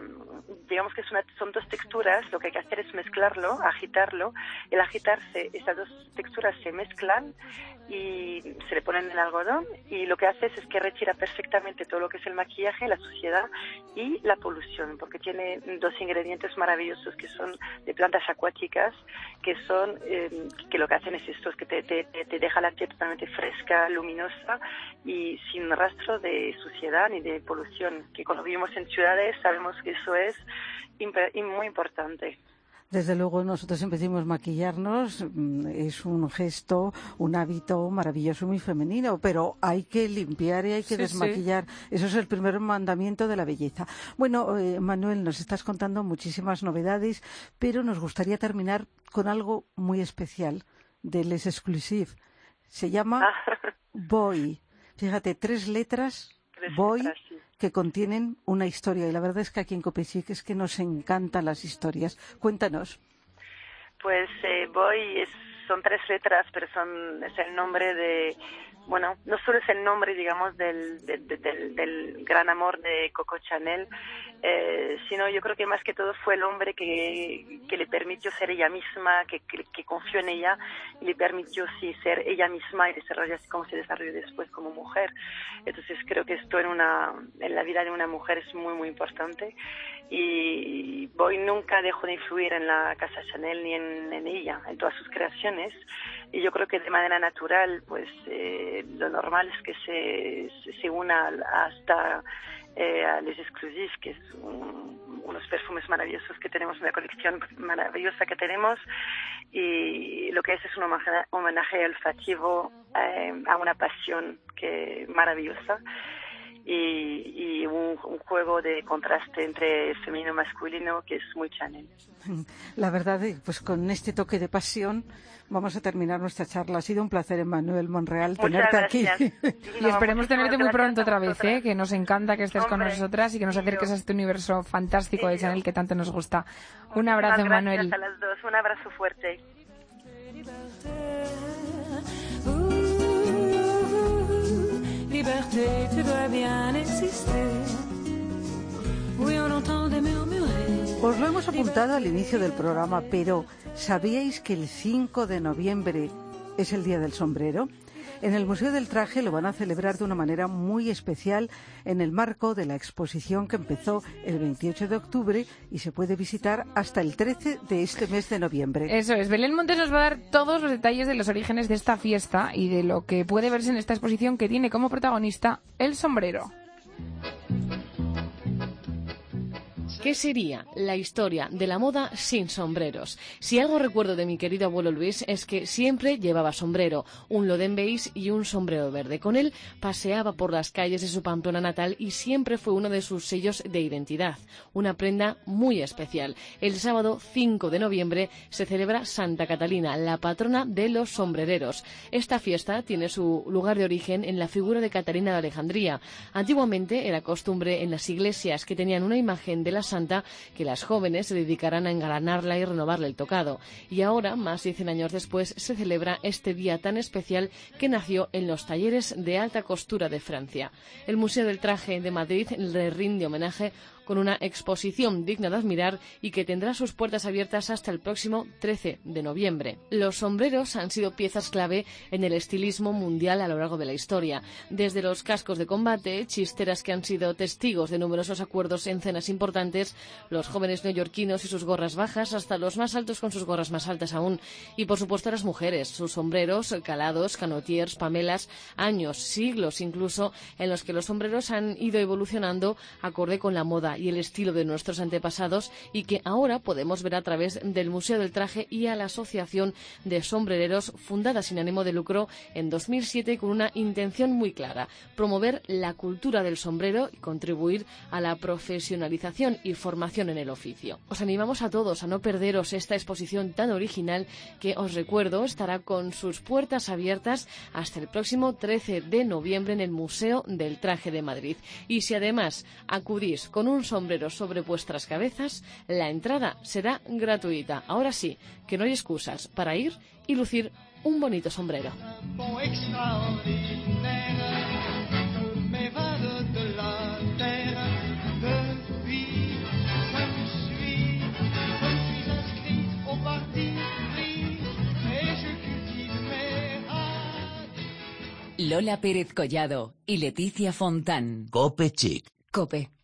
digamos 0.68 0.94
que 0.94 1.02
es 1.02 1.12
una, 1.12 1.24
son 1.40 1.52
dos 1.54 1.68
texturas, 1.70 2.30
lo 2.32 2.40
que 2.40 2.48
hay 2.48 2.54
que 2.54 2.60
hacer 2.60 2.82
es 2.82 2.94
mezclarlo, 2.94 3.54
agitarlo. 3.64 4.34
El 4.70 4.82
agitarse, 4.82 5.50
esas 5.54 5.78
dos 5.78 5.90
texturas 6.16 6.54
se 6.64 6.72
mezclan 6.74 7.34
y 7.90 8.42
se 8.68 8.76
le 8.76 8.82
ponen 8.82 9.06
en 9.06 9.12
el 9.12 9.20
algodón, 9.20 9.66
y 9.90 10.06
lo 10.08 10.18
que 10.18 10.28
hace 10.28 10.48
es 10.48 10.68
que 10.68 10.78
retira 10.78 11.14
perfectamente 11.14 11.86
todo 11.86 12.02
lo 12.02 12.10
que 12.10 12.18
es 12.18 12.26
el 12.28 12.34
maquillaje, 12.34 12.86
la 12.86 12.98
suciedad 12.98 13.46
y 13.96 14.20
la 14.28 14.36
polución, 14.36 14.98
porque 14.98 15.20
tiene 15.20 15.60
dos 15.80 15.94
ingredientes 16.02 16.57
maravillosos 16.58 17.16
que 17.16 17.28
son 17.30 17.56
de 17.86 17.94
plantas 17.94 18.24
acuáticas, 18.30 18.94
que 19.44 19.56
son 19.66 19.98
eh, 20.06 20.30
que 20.70 20.78
lo 20.78 20.88
que 20.88 20.96
hacen 20.96 21.16
es 21.16 21.28
esto, 21.30 21.50
es 21.50 21.56
que 21.56 21.66
te, 21.66 21.84
te, 21.84 22.04
te- 22.06 22.40
deja 22.40 22.60
la 22.62 22.72
piel 22.72 22.90
totalmente 22.90 23.28
fresca, 23.28 23.88
luminosa 23.90 24.60
y 25.06 25.38
sin 25.52 25.70
rastro 25.70 26.20
de 26.20 26.56
suciedad 26.62 27.10
ni 27.10 27.22
de 27.22 27.40
polución, 27.40 28.06
que 28.14 28.24
cuando 28.24 28.44
vivimos 28.44 28.76
en 28.76 28.88
ciudades 28.88 29.36
sabemos 29.42 29.76
que 29.84 29.92
eso 29.92 30.16
es 30.16 30.36
muy 31.36 31.68
importante. 31.68 32.40
Desde 32.90 33.16
luego 33.16 33.44
nosotros 33.44 33.82
empecemos 33.82 34.22
a 34.22 34.26
maquillarnos, 34.26 35.26
mm, 35.34 35.68
es 35.68 36.06
un 36.06 36.30
gesto, 36.30 36.94
un 37.18 37.36
hábito 37.36 37.90
maravilloso, 37.90 38.48
muy 38.48 38.60
femenino, 38.60 39.18
pero 39.18 39.58
hay 39.62 39.84
que 39.84 40.08
limpiar 40.08 40.66
y 40.66 40.72
hay 40.72 40.84
que 40.84 40.90
Sí, 40.90 40.96
sí. 40.96 41.02
desmaquillar. 41.02 41.66
Eso 41.92 42.06
es 42.06 42.16
el 42.16 42.28
primer 42.28 42.62
mandamiento 42.62 43.28
de 43.28 43.36
la 43.36 43.44
belleza. 43.44 43.86
Bueno, 44.18 44.58
eh, 44.58 44.80
Manuel, 44.80 45.24
nos 45.26 45.42
estás 45.42 45.64
contando 45.64 46.02
muchísimas 46.06 46.64
novedades, 46.64 47.22
pero 47.60 47.84
nos 47.84 48.00
gustaría 48.00 48.38
terminar 48.38 48.88
con 49.12 49.28
algo 49.28 49.66
muy 49.76 50.00
especial 50.00 50.64
de 51.04 51.26
Les 51.26 51.46
Exclusive. 51.46 52.12
Se 52.70 52.90
llama 52.90 53.28
Boy. 53.94 54.62
Fíjate, 54.96 55.36
tres 55.36 55.68
letras, 55.68 56.32
Tres 56.56 56.74
Boy, 56.76 57.02
letras, 57.02 57.18
sí. 57.28 57.36
Que 57.60 57.72
contienen 57.72 58.38
una 58.46 58.66
historia. 58.66 59.08
Y 59.08 59.12
la 59.12 59.20
verdad 59.20 59.40
es 59.40 59.52
que 59.52 59.60
aquí 59.60 59.76
en 59.76 59.82
Copechic 59.82 60.30
es 60.30 60.44
que 60.44 60.56
nos 60.56 60.80
encantan 60.80 61.46
las 61.46 61.66
historias. 61.66 62.18
Cuéntanos. 62.40 63.00
Pues 64.02 64.30
eh, 64.44 64.68
es, 65.16 65.30
son 65.68 65.82
tres 65.82 66.02
letras, 66.08 66.46
pero 66.54 66.68
son 66.74 67.24
es 67.24 67.38
el 67.40 67.56
nombre 67.56 67.94
de, 67.96 68.38
bueno, 68.88 69.16
no 69.26 69.38
solo 69.40 69.60
es 69.60 69.70
el 69.70 69.84
nombre, 69.84 70.14
digamos, 70.16 70.56
del, 70.58 71.06
de- 71.06 71.18
de- 71.18 71.38
del, 71.38 71.76
del 71.76 72.26
gran 72.26 72.50
amor 72.50 72.80
de 72.82 73.12
Coco 73.14 73.38
Chanel, 73.40 73.88
eh, 74.42 74.98
sino 75.10 75.28
yo 75.30 75.42
creo 75.42 75.56
que 75.56 75.66
más 75.66 75.84
que 75.84 75.94
todo 75.94 76.14
fue 76.24 76.36
el 76.36 76.44
hombre 76.44 76.74
que, 76.74 77.60
que 77.68 77.78
le 77.78 77.88
permitió 77.88 78.32
ser 78.32 78.52
ella 78.52 78.70
misma, 78.70 79.26
que, 79.26 79.40
que, 79.42 79.84
confió 79.84 80.20
en 80.20 80.30
ella 80.30 80.58
y 81.02 81.06
le 81.06 81.16
permitió 81.16 81.66
sí 81.80 81.94
ser 82.04 82.20
ella 82.28 82.48
misma 82.48 82.90
y 82.90 82.94
desarrollarse 82.94 83.50
como 83.50 83.66
se 83.66 83.78
desarrolló 83.78 84.14
después 84.14 84.50
como 84.52 84.70
mujer. 84.72 85.12
Entonces 85.66 85.98
creo 86.08 86.24
que 86.26 86.34
esto 86.36 86.60
en 86.60 86.68
una 86.68 87.14
en 87.40 87.56
la 87.56 87.64
vida 87.64 87.84
de 87.84 87.92
una 87.92 88.08
mujer 88.08 88.38
es 88.40 88.54
muy 88.54 88.74
muy 88.74 88.88
importante 88.90 89.56
y 90.10 91.08
Boy 91.16 91.38
nunca 91.40 91.82
dejó 91.82 92.06
de 92.08 92.14
influir 92.14 92.54
en 92.54 92.68
la 92.68 92.96
casa 92.98 93.22
Chanel 93.32 93.64
ni 93.64 93.74
en, 93.74 94.14
en 94.14 94.28
ella, 94.28 94.62
en 94.68 94.78
todas 94.78 94.96
sus 94.96 95.10
creaciones 95.10 95.74
y 96.32 96.42
yo 96.42 96.52
creo 96.52 96.68
que 96.68 96.80
de 96.80 96.90
manera 96.90 97.20
natural 97.20 97.82
pues 97.88 98.08
eh, 98.28 98.84
lo 98.98 99.10
normal 99.10 99.50
es 99.56 99.62
que 99.64 99.74
se, 99.86 100.74
se, 100.82 100.90
una 100.90 101.28
hasta 101.66 102.24
eh, 102.76 103.06
a 103.06 103.22
Les 103.22 103.38
Exclusifs, 103.40 103.98
que 104.02 104.12
es 104.12 104.34
un- 104.42 104.98
unos 105.24 105.46
perfumes 105.48 105.88
maravillosos 105.90 106.38
que 106.40 106.48
tenemos, 106.50 106.80
una 106.80 106.92
colección 106.94 107.40
maravillosa 107.58 108.26
que 108.26 108.36
tenemos, 108.38 108.80
y 109.52 110.32
lo 110.32 110.42
que 110.42 110.54
es 110.54 110.64
es 110.64 110.76
un 110.78 110.84
homenaje, 110.84 111.12
homenaje 111.32 111.86
olfativo 111.86 112.72
eh, 112.96 113.34
a 113.48 113.58
una 113.58 113.74
pasión 113.76 114.40
que 114.56 115.06
maravillosa 115.10 115.80
y, 116.70 117.62
y 117.62 117.66
un, 117.66 117.98
un 118.04 118.20
juego 118.20 118.62
de 118.62 118.84
contraste 118.84 119.46
entre 119.46 119.96
femenino 120.04 120.32
y 120.32 120.36
masculino 120.36 121.02
que 121.04 121.16
es 121.16 121.24
muy 121.36 121.50
Chanel. 121.50 121.88
La 122.76 122.90
verdad, 122.90 123.24
eh, 123.24 123.38
pues 123.44 123.62
con 123.62 123.90
este 123.90 124.12
toque 124.12 124.38
de 124.38 124.50
pasión 124.50 125.06
vamos 125.50 125.78
a 125.78 125.82
terminar 125.82 126.20
nuestra 126.20 126.46
charla. 126.46 126.80
Ha 126.80 126.82
sido 126.82 127.02
un 127.02 127.08
placer, 127.10 127.40
Emmanuel 127.40 127.88
Monreal, 127.88 128.32
Muchas 128.32 128.70
tenerte 128.70 128.78
aquí. 128.78 129.08
Y 129.80 129.82
No, 129.82 129.90
esperemos 129.90 130.28
tenerte 130.28 130.58
muy 130.58 130.70
pronto 130.70 131.02
otra 131.02 131.20
vez. 131.20 131.42
¿eh? 131.46 131.62
que 131.64 131.74
nos 131.74 131.94
encanta 131.94 132.36
que 132.36 132.44
estés 132.44 132.66
con 132.66 132.80
nosotras 132.80 133.34
y 133.34 133.40
que 133.40 133.46
nos 133.46 133.56
acerques 133.56 133.90
a 133.92 133.96
este 133.96 134.12
universo 134.12 134.62
fantástico 134.64 135.30
de. 135.30 135.38
Chanel 135.38 135.64
que 135.64 135.72
tanto 135.72 135.96
nos 135.96 136.12
gusta. 136.12 136.46
Un 136.96 137.08
abrazo, 137.08 137.44
gracias 137.46 137.64
Manuel. 137.64 137.94
a 137.94 137.98
las 137.98 138.20
dos. 138.20 138.44
Un 138.44 138.56
abrazo 138.56 138.90
fuerte. 138.90 139.40
Liberté, 145.18 145.68
tu 145.94 146.04
dois 146.04 146.28
bien 146.28 146.76
exister. 146.76 147.48
Oui, 149.20 149.40
on 149.40 149.52
entend 149.52 149.90
des 149.90 150.02
murmurer. 150.02 150.68
Os 151.02 151.18
lo 151.20 151.26
hemos 151.28 151.48
apuntado 151.48 151.96
al 151.96 152.06
inicio 152.06 152.38
del 152.40 152.52
programa, 152.52 153.02
pero 153.10 153.46
¿sabíais 153.76 154.40
que 154.40 154.54
el 154.54 154.68
5 154.68 155.26
de 155.26 155.40
noviembre 155.42 156.12
es 156.58 156.74
el 156.74 156.84
Día 156.84 157.00
del 157.00 157.14
Sombrero? 157.14 157.68
En 158.22 158.34
el 158.34 158.46
Museo 158.48 158.72
del 158.72 158.88
Traje 158.88 159.22
lo 159.22 159.32
van 159.32 159.46
a 159.46 159.54
celebrar 159.54 159.98
de 159.98 160.04
una 160.04 160.16
manera 160.16 160.48
muy 160.48 160.90
especial 160.90 161.52
en 161.86 162.02
el 162.02 162.12
marco 162.12 162.56
de 162.56 162.66
la 162.66 162.76
exposición 162.76 163.48
que 163.48 163.58
empezó 163.58 164.04
el 164.26 164.40
28 164.40 164.88
de 164.88 164.96
octubre 164.96 165.46
y 165.70 165.80
se 165.80 165.92
puede 165.92 166.16
visitar 166.16 166.66
hasta 166.74 167.02
el 167.02 167.16
13 167.16 167.60
de 167.70 167.84
este 167.84 168.08
mes 168.08 168.30
de 168.30 168.40
noviembre. 168.40 168.98
Eso 168.98 169.14
es. 169.14 169.30
Belén 169.30 169.54
Montes 169.54 169.78
nos 169.78 169.94
va 169.94 169.98
a 169.98 170.10
dar 170.10 170.20
todos 170.32 170.62
los 170.62 170.72
detalles 170.72 171.08
de 171.08 171.14
los 171.14 171.28
orígenes 171.28 171.68
de 171.68 171.76
esta 171.76 171.98
fiesta 171.98 172.52
y 172.54 172.70
de 172.70 172.84
lo 172.84 173.06
que 173.06 173.24
puede 173.24 173.52
verse 173.52 173.70
en 173.70 173.78
esta 173.78 173.94
exposición 173.94 174.38
que 174.38 174.50
tiene 174.50 174.70
como 174.70 174.90
protagonista 174.90 175.62
el 175.78 175.96
sombrero. 175.96 176.52
¿Qué 180.08 180.16
sería 180.16 180.66
la 180.74 180.96
historia 180.96 181.50
de 181.52 181.68
la 181.68 181.80
moda 181.80 182.16
sin 182.16 182.48
sombreros? 182.48 183.20
Si 183.40 183.60
algo 183.60 183.78
recuerdo 183.78 184.16
de 184.16 184.26
mi 184.26 184.38
querido 184.38 184.68
abuelo 184.68 184.90
Luis 184.90 185.26
es 185.28 185.46
que 185.46 185.66
siempre 185.66 186.18
llevaba 186.18 186.54
sombrero, 186.54 187.04
un 187.28 187.50
loden 187.50 187.76
beige 187.76 188.12
y 188.14 188.30
un 188.30 188.46
sombrero 188.46 188.90
verde. 188.90 189.20
Con 189.20 189.36
él 189.36 189.52
paseaba 189.82 190.32
por 190.32 190.54
las 190.54 190.72
calles 190.72 191.02
de 191.02 191.10
su 191.10 191.22
Pamplona 191.22 191.60
natal 191.60 191.98
y 192.00 192.12
siempre 192.12 192.58
fue 192.58 192.74
uno 192.74 192.88
de 192.90 193.02
sus 193.02 193.26
sellos 193.26 193.62
de 193.70 193.82
identidad, 193.82 194.38
una 194.74 194.94
prenda 194.94 195.40
muy 195.46 195.82
especial. 195.82 196.38
El 196.62 196.76
sábado 196.76 197.20
5 197.20 197.70
de 197.70 197.80
noviembre 197.80 198.30
se 198.50 198.66
celebra 198.66 199.04
Santa 199.04 199.46
Catalina, 199.46 199.98
la 199.98 200.20
patrona 200.20 200.64
de 200.66 200.88
los 200.88 201.10
sombrereros. 201.10 201.84
Esta 202.12 202.40
fiesta 202.40 202.82
tiene 202.82 203.10
su 203.10 203.44
lugar 203.50 203.78
de 203.78 203.84
origen 203.84 204.24
en 204.24 204.40
la 204.40 204.48
figura 204.48 204.80
de 204.80 204.90
Catalina 204.90 205.32
de 205.32 205.40
Alejandría. 205.40 206.00
Antiguamente 206.32 207.10
era 207.10 207.20
costumbre 207.20 207.84
en 207.84 207.92
las 207.92 208.10
iglesias 208.10 208.64
que 208.64 208.78
tenían 208.78 209.04
una 209.04 209.18
imagen 209.18 209.66
de 209.66 209.72
la 209.74 209.84
santa 209.84 209.97
que 210.56 210.66
las 210.66 210.84
jóvenes 210.84 211.28
se 211.28 211.36
dedicaran 211.36 211.88
a 211.88 211.92
engalanarla 211.92 212.58
y 212.58 212.66
renovarle 212.66 213.08
el 213.08 213.16
tocado. 213.16 213.60
Y 213.90 214.02
ahora, 214.02 214.36
más 214.36 214.64
de 214.64 214.74
100 214.74 214.90
años 214.90 215.12
después, 215.12 215.54
se 215.58 215.76
celebra 215.76 216.20
este 216.24 216.54
día 216.54 216.78
tan 216.78 216.98
especial 216.98 217.50
que 217.80 217.90
nació 217.90 218.30
en 218.34 218.48
los 218.48 218.68
talleres 218.68 219.16
de 219.18 219.38
alta 219.38 219.64
costura 219.64 220.10
de 220.10 220.20
Francia. 220.20 220.72
El 221.08 221.18
Museo 221.18 221.46
del 221.46 221.60
Traje 221.60 222.00
de 222.02 222.12
Madrid 222.12 222.50
le 222.58 222.90
rinde 222.90 223.26
homenaje 223.26 223.72
con 224.08 224.18
una 224.18 224.38
exposición 224.40 225.26
digna 225.26 225.50
de 225.50 225.58
admirar 225.58 226.00
y 226.22 226.32
que 226.32 226.46
tendrá 226.46 226.74
sus 226.74 226.94
puertas 226.94 227.26
abiertas 227.26 227.70
hasta 227.70 227.92
el 227.92 228.00
próximo 228.00 228.48
13 228.60 229.00
de 229.04 229.22
noviembre. 229.22 229.78
Los 229.90 230.20
sombreros 230.20 230.78
han 230.78 230.90
sido 230.90 231.12
piezas 231.12 231.50
clave 231.50 231.86
en 232.10 232.24
el 232.24 232.32
estilismo 232.32 232.94
mundial 232.94 233.42
a 233.42 233.50
lo 233.50 233.60
largo 233.60 233.78
de 233.78 233.86
la 233.86 233.94
historia, 233.94 234.42
desde 234.70 235.02
los 235.02 235.24
cascos 235.24 235.58
de 235.58 235.66
combate, 235.66 236.26
chisteras 236.26 236.84
que 236.84 236.94
han 236.94 237.04
sido 237.04 237.34
testigos 237.34 237.90
de 237.90 238.00
numerosos 238.00 238.40
acuerdos 238.40 238.88
en 238.88 239.02
cenas 239.02 239.28
importantes, 239.28 239.94
los 240.30 240.48
jóvenes 240.48 240.86
neoyorquinos 240.86 241.44
y 241.44 241.50
sus 241.50 241.66
gorras 241.66 241.96
bajas, 241.96 242.34
hasta 242.34 242.58
los 242.58 242.78
más 242.78 242.96
altos 242.96 243.20
con 243.20 243.34
sus 243.34 243.44
gorras 243.44 243.72
más 243.72 243.90
altas 243.90 244.14
aún, 244.14 244.40
y 244.78 244.86
por 244.86 244.98
supuesto 244.98 245.30
las 245.32 245.44
mujeres, 245.44 245.90
sus 245.90 246.14
sombreros, 246.14 246.74
calados, 246.82 247.36
canotiers, 247.36 247.96
pamelas, 247.96 248.48
años, 248.78 249.18
siglos 249.18 249.82
incluso, 249.82 250.32
en 250.58 250.70
los 250.70 250.84
que 250.84 250.94
los 250.94 251.06
sombreros 251.06 251.52
han 251.52 251.76
ido 251.78 252.00
evolucionando 252.00 252.78
acorde 253.02 253.40
con 253.40 253.54
la 253.54 253.66
moda 253.66 253.97
y 253.98 254.10
el 254.10 254.18
estilo 254.18 254.54
de 254.54 254.66
nuestros 254.66 255.00
antepasados 255.00 255.72
y 255.94 256.04
que 256.04 256.22
ahora 256.24 256.60
podemos 256.60 257.04
ver 257.04 257.16
a 257.16 257.22
través 257.22 257.60
del 257.64 257.90
Museo 257.90 258.20
del 258.20 258.32
Traje 258.32 258.68
y 258.70 258.88
a 258.88 258.96
la 258.96 259.06
Asociación 259.06 259.74
de 260.06 260.22
Sombrereros, 260.22 260.94
fundada 260.96 261.42
sin 261.42 261.60
ánimo 261.60 261.84
de 261.84 261.94
lucro 261.94 262.28
en 262.54 262.70
2007 262.70 263.38
con 263.38 263.50
una 263.50 263.72
intención 263.74 264.32
muy 264.32 264.54
clara, 264.54 264.88
promover 265.16 265.62
la 265.68 265.94
cultura 265.94 266.44
del 266.44 266.58
sombrero 266.58 267.10
y 267.12 267.18
contribuir 267.18 267.86
a 268.12 268.22
la 268.22 268.36
profesionalización 268.36 269.58
y 269.64 269.74
formación 269.74 270.30
en 270.30 270.38
el 270.38 270.50
oficio. 270.50 271.00
Os 271.10 271.22
animamos 271.22 271.62
a 271.62 271.70
todos 271.70 272.04
a 272.04 272.08
no 272.08 272.20
perderos 272.20 272.74
esta 272.74 272.96
exposición 272.96 273.54
tan 273.54 273.72
original 273.72 274.28
que 274.60 274.76
os 274.78 274.94
recuerdo 274.94 275.44
estará 275.44 275.80
con 275.80 276.14
sus 276.14 276.40
puertas 276.42 276.90
abiertas 276.90 277.48
hasta 277.74 278.00
el 278.00 278.08
próximo 278.08 278.54
13 278.54 279.02
de 279.02 279.26
noviembre 279.26 279.74
en 279.74 279.82
el 279.82 279.92
Museo 279.92 280.44
del 280.48 280.80
Traje 280.80 281.12
de 281.12 281.22
Madrid. 281.22 281.58
Y 281.88 282.02
si 282.02 282.16
además 282.16 282.66
acudís 282.88 283.50
con 283.50 283.68
un 283.68 283.84
sombrero 283.88 284.30
sobre 284.30 284.62
vuestras 284.62 285.06
cabezas, 285.06 285.64
la 285.88 286.10
entrada 286.10 286.58
será 286.64 287.02
gratuita. 287.08 287.84
Ahora 287.88 288.12
sí, 288.12 288.38
que 288.68 288.78
no 288.78 288.84
hay 288.84 288.92
excusas 288.92 289.48
para 289.48 289.76
ir 289.76 289.94
y 290.28 290.36
lucir 290.36 290.72
un 291.04 291.20
bonito 291.20 291.50
sombrero. 291.50 291.92
Lola 308.60 309.00
Pérez 309.00 309.34
Collado 309.34 309.94
y 310.06 310.18
Leticia 310.18 310.74
Fontán. 310.74 311.48
Cope 311.52 311.92
Chic. 311.92 312.28
Cope. 312.52 312.97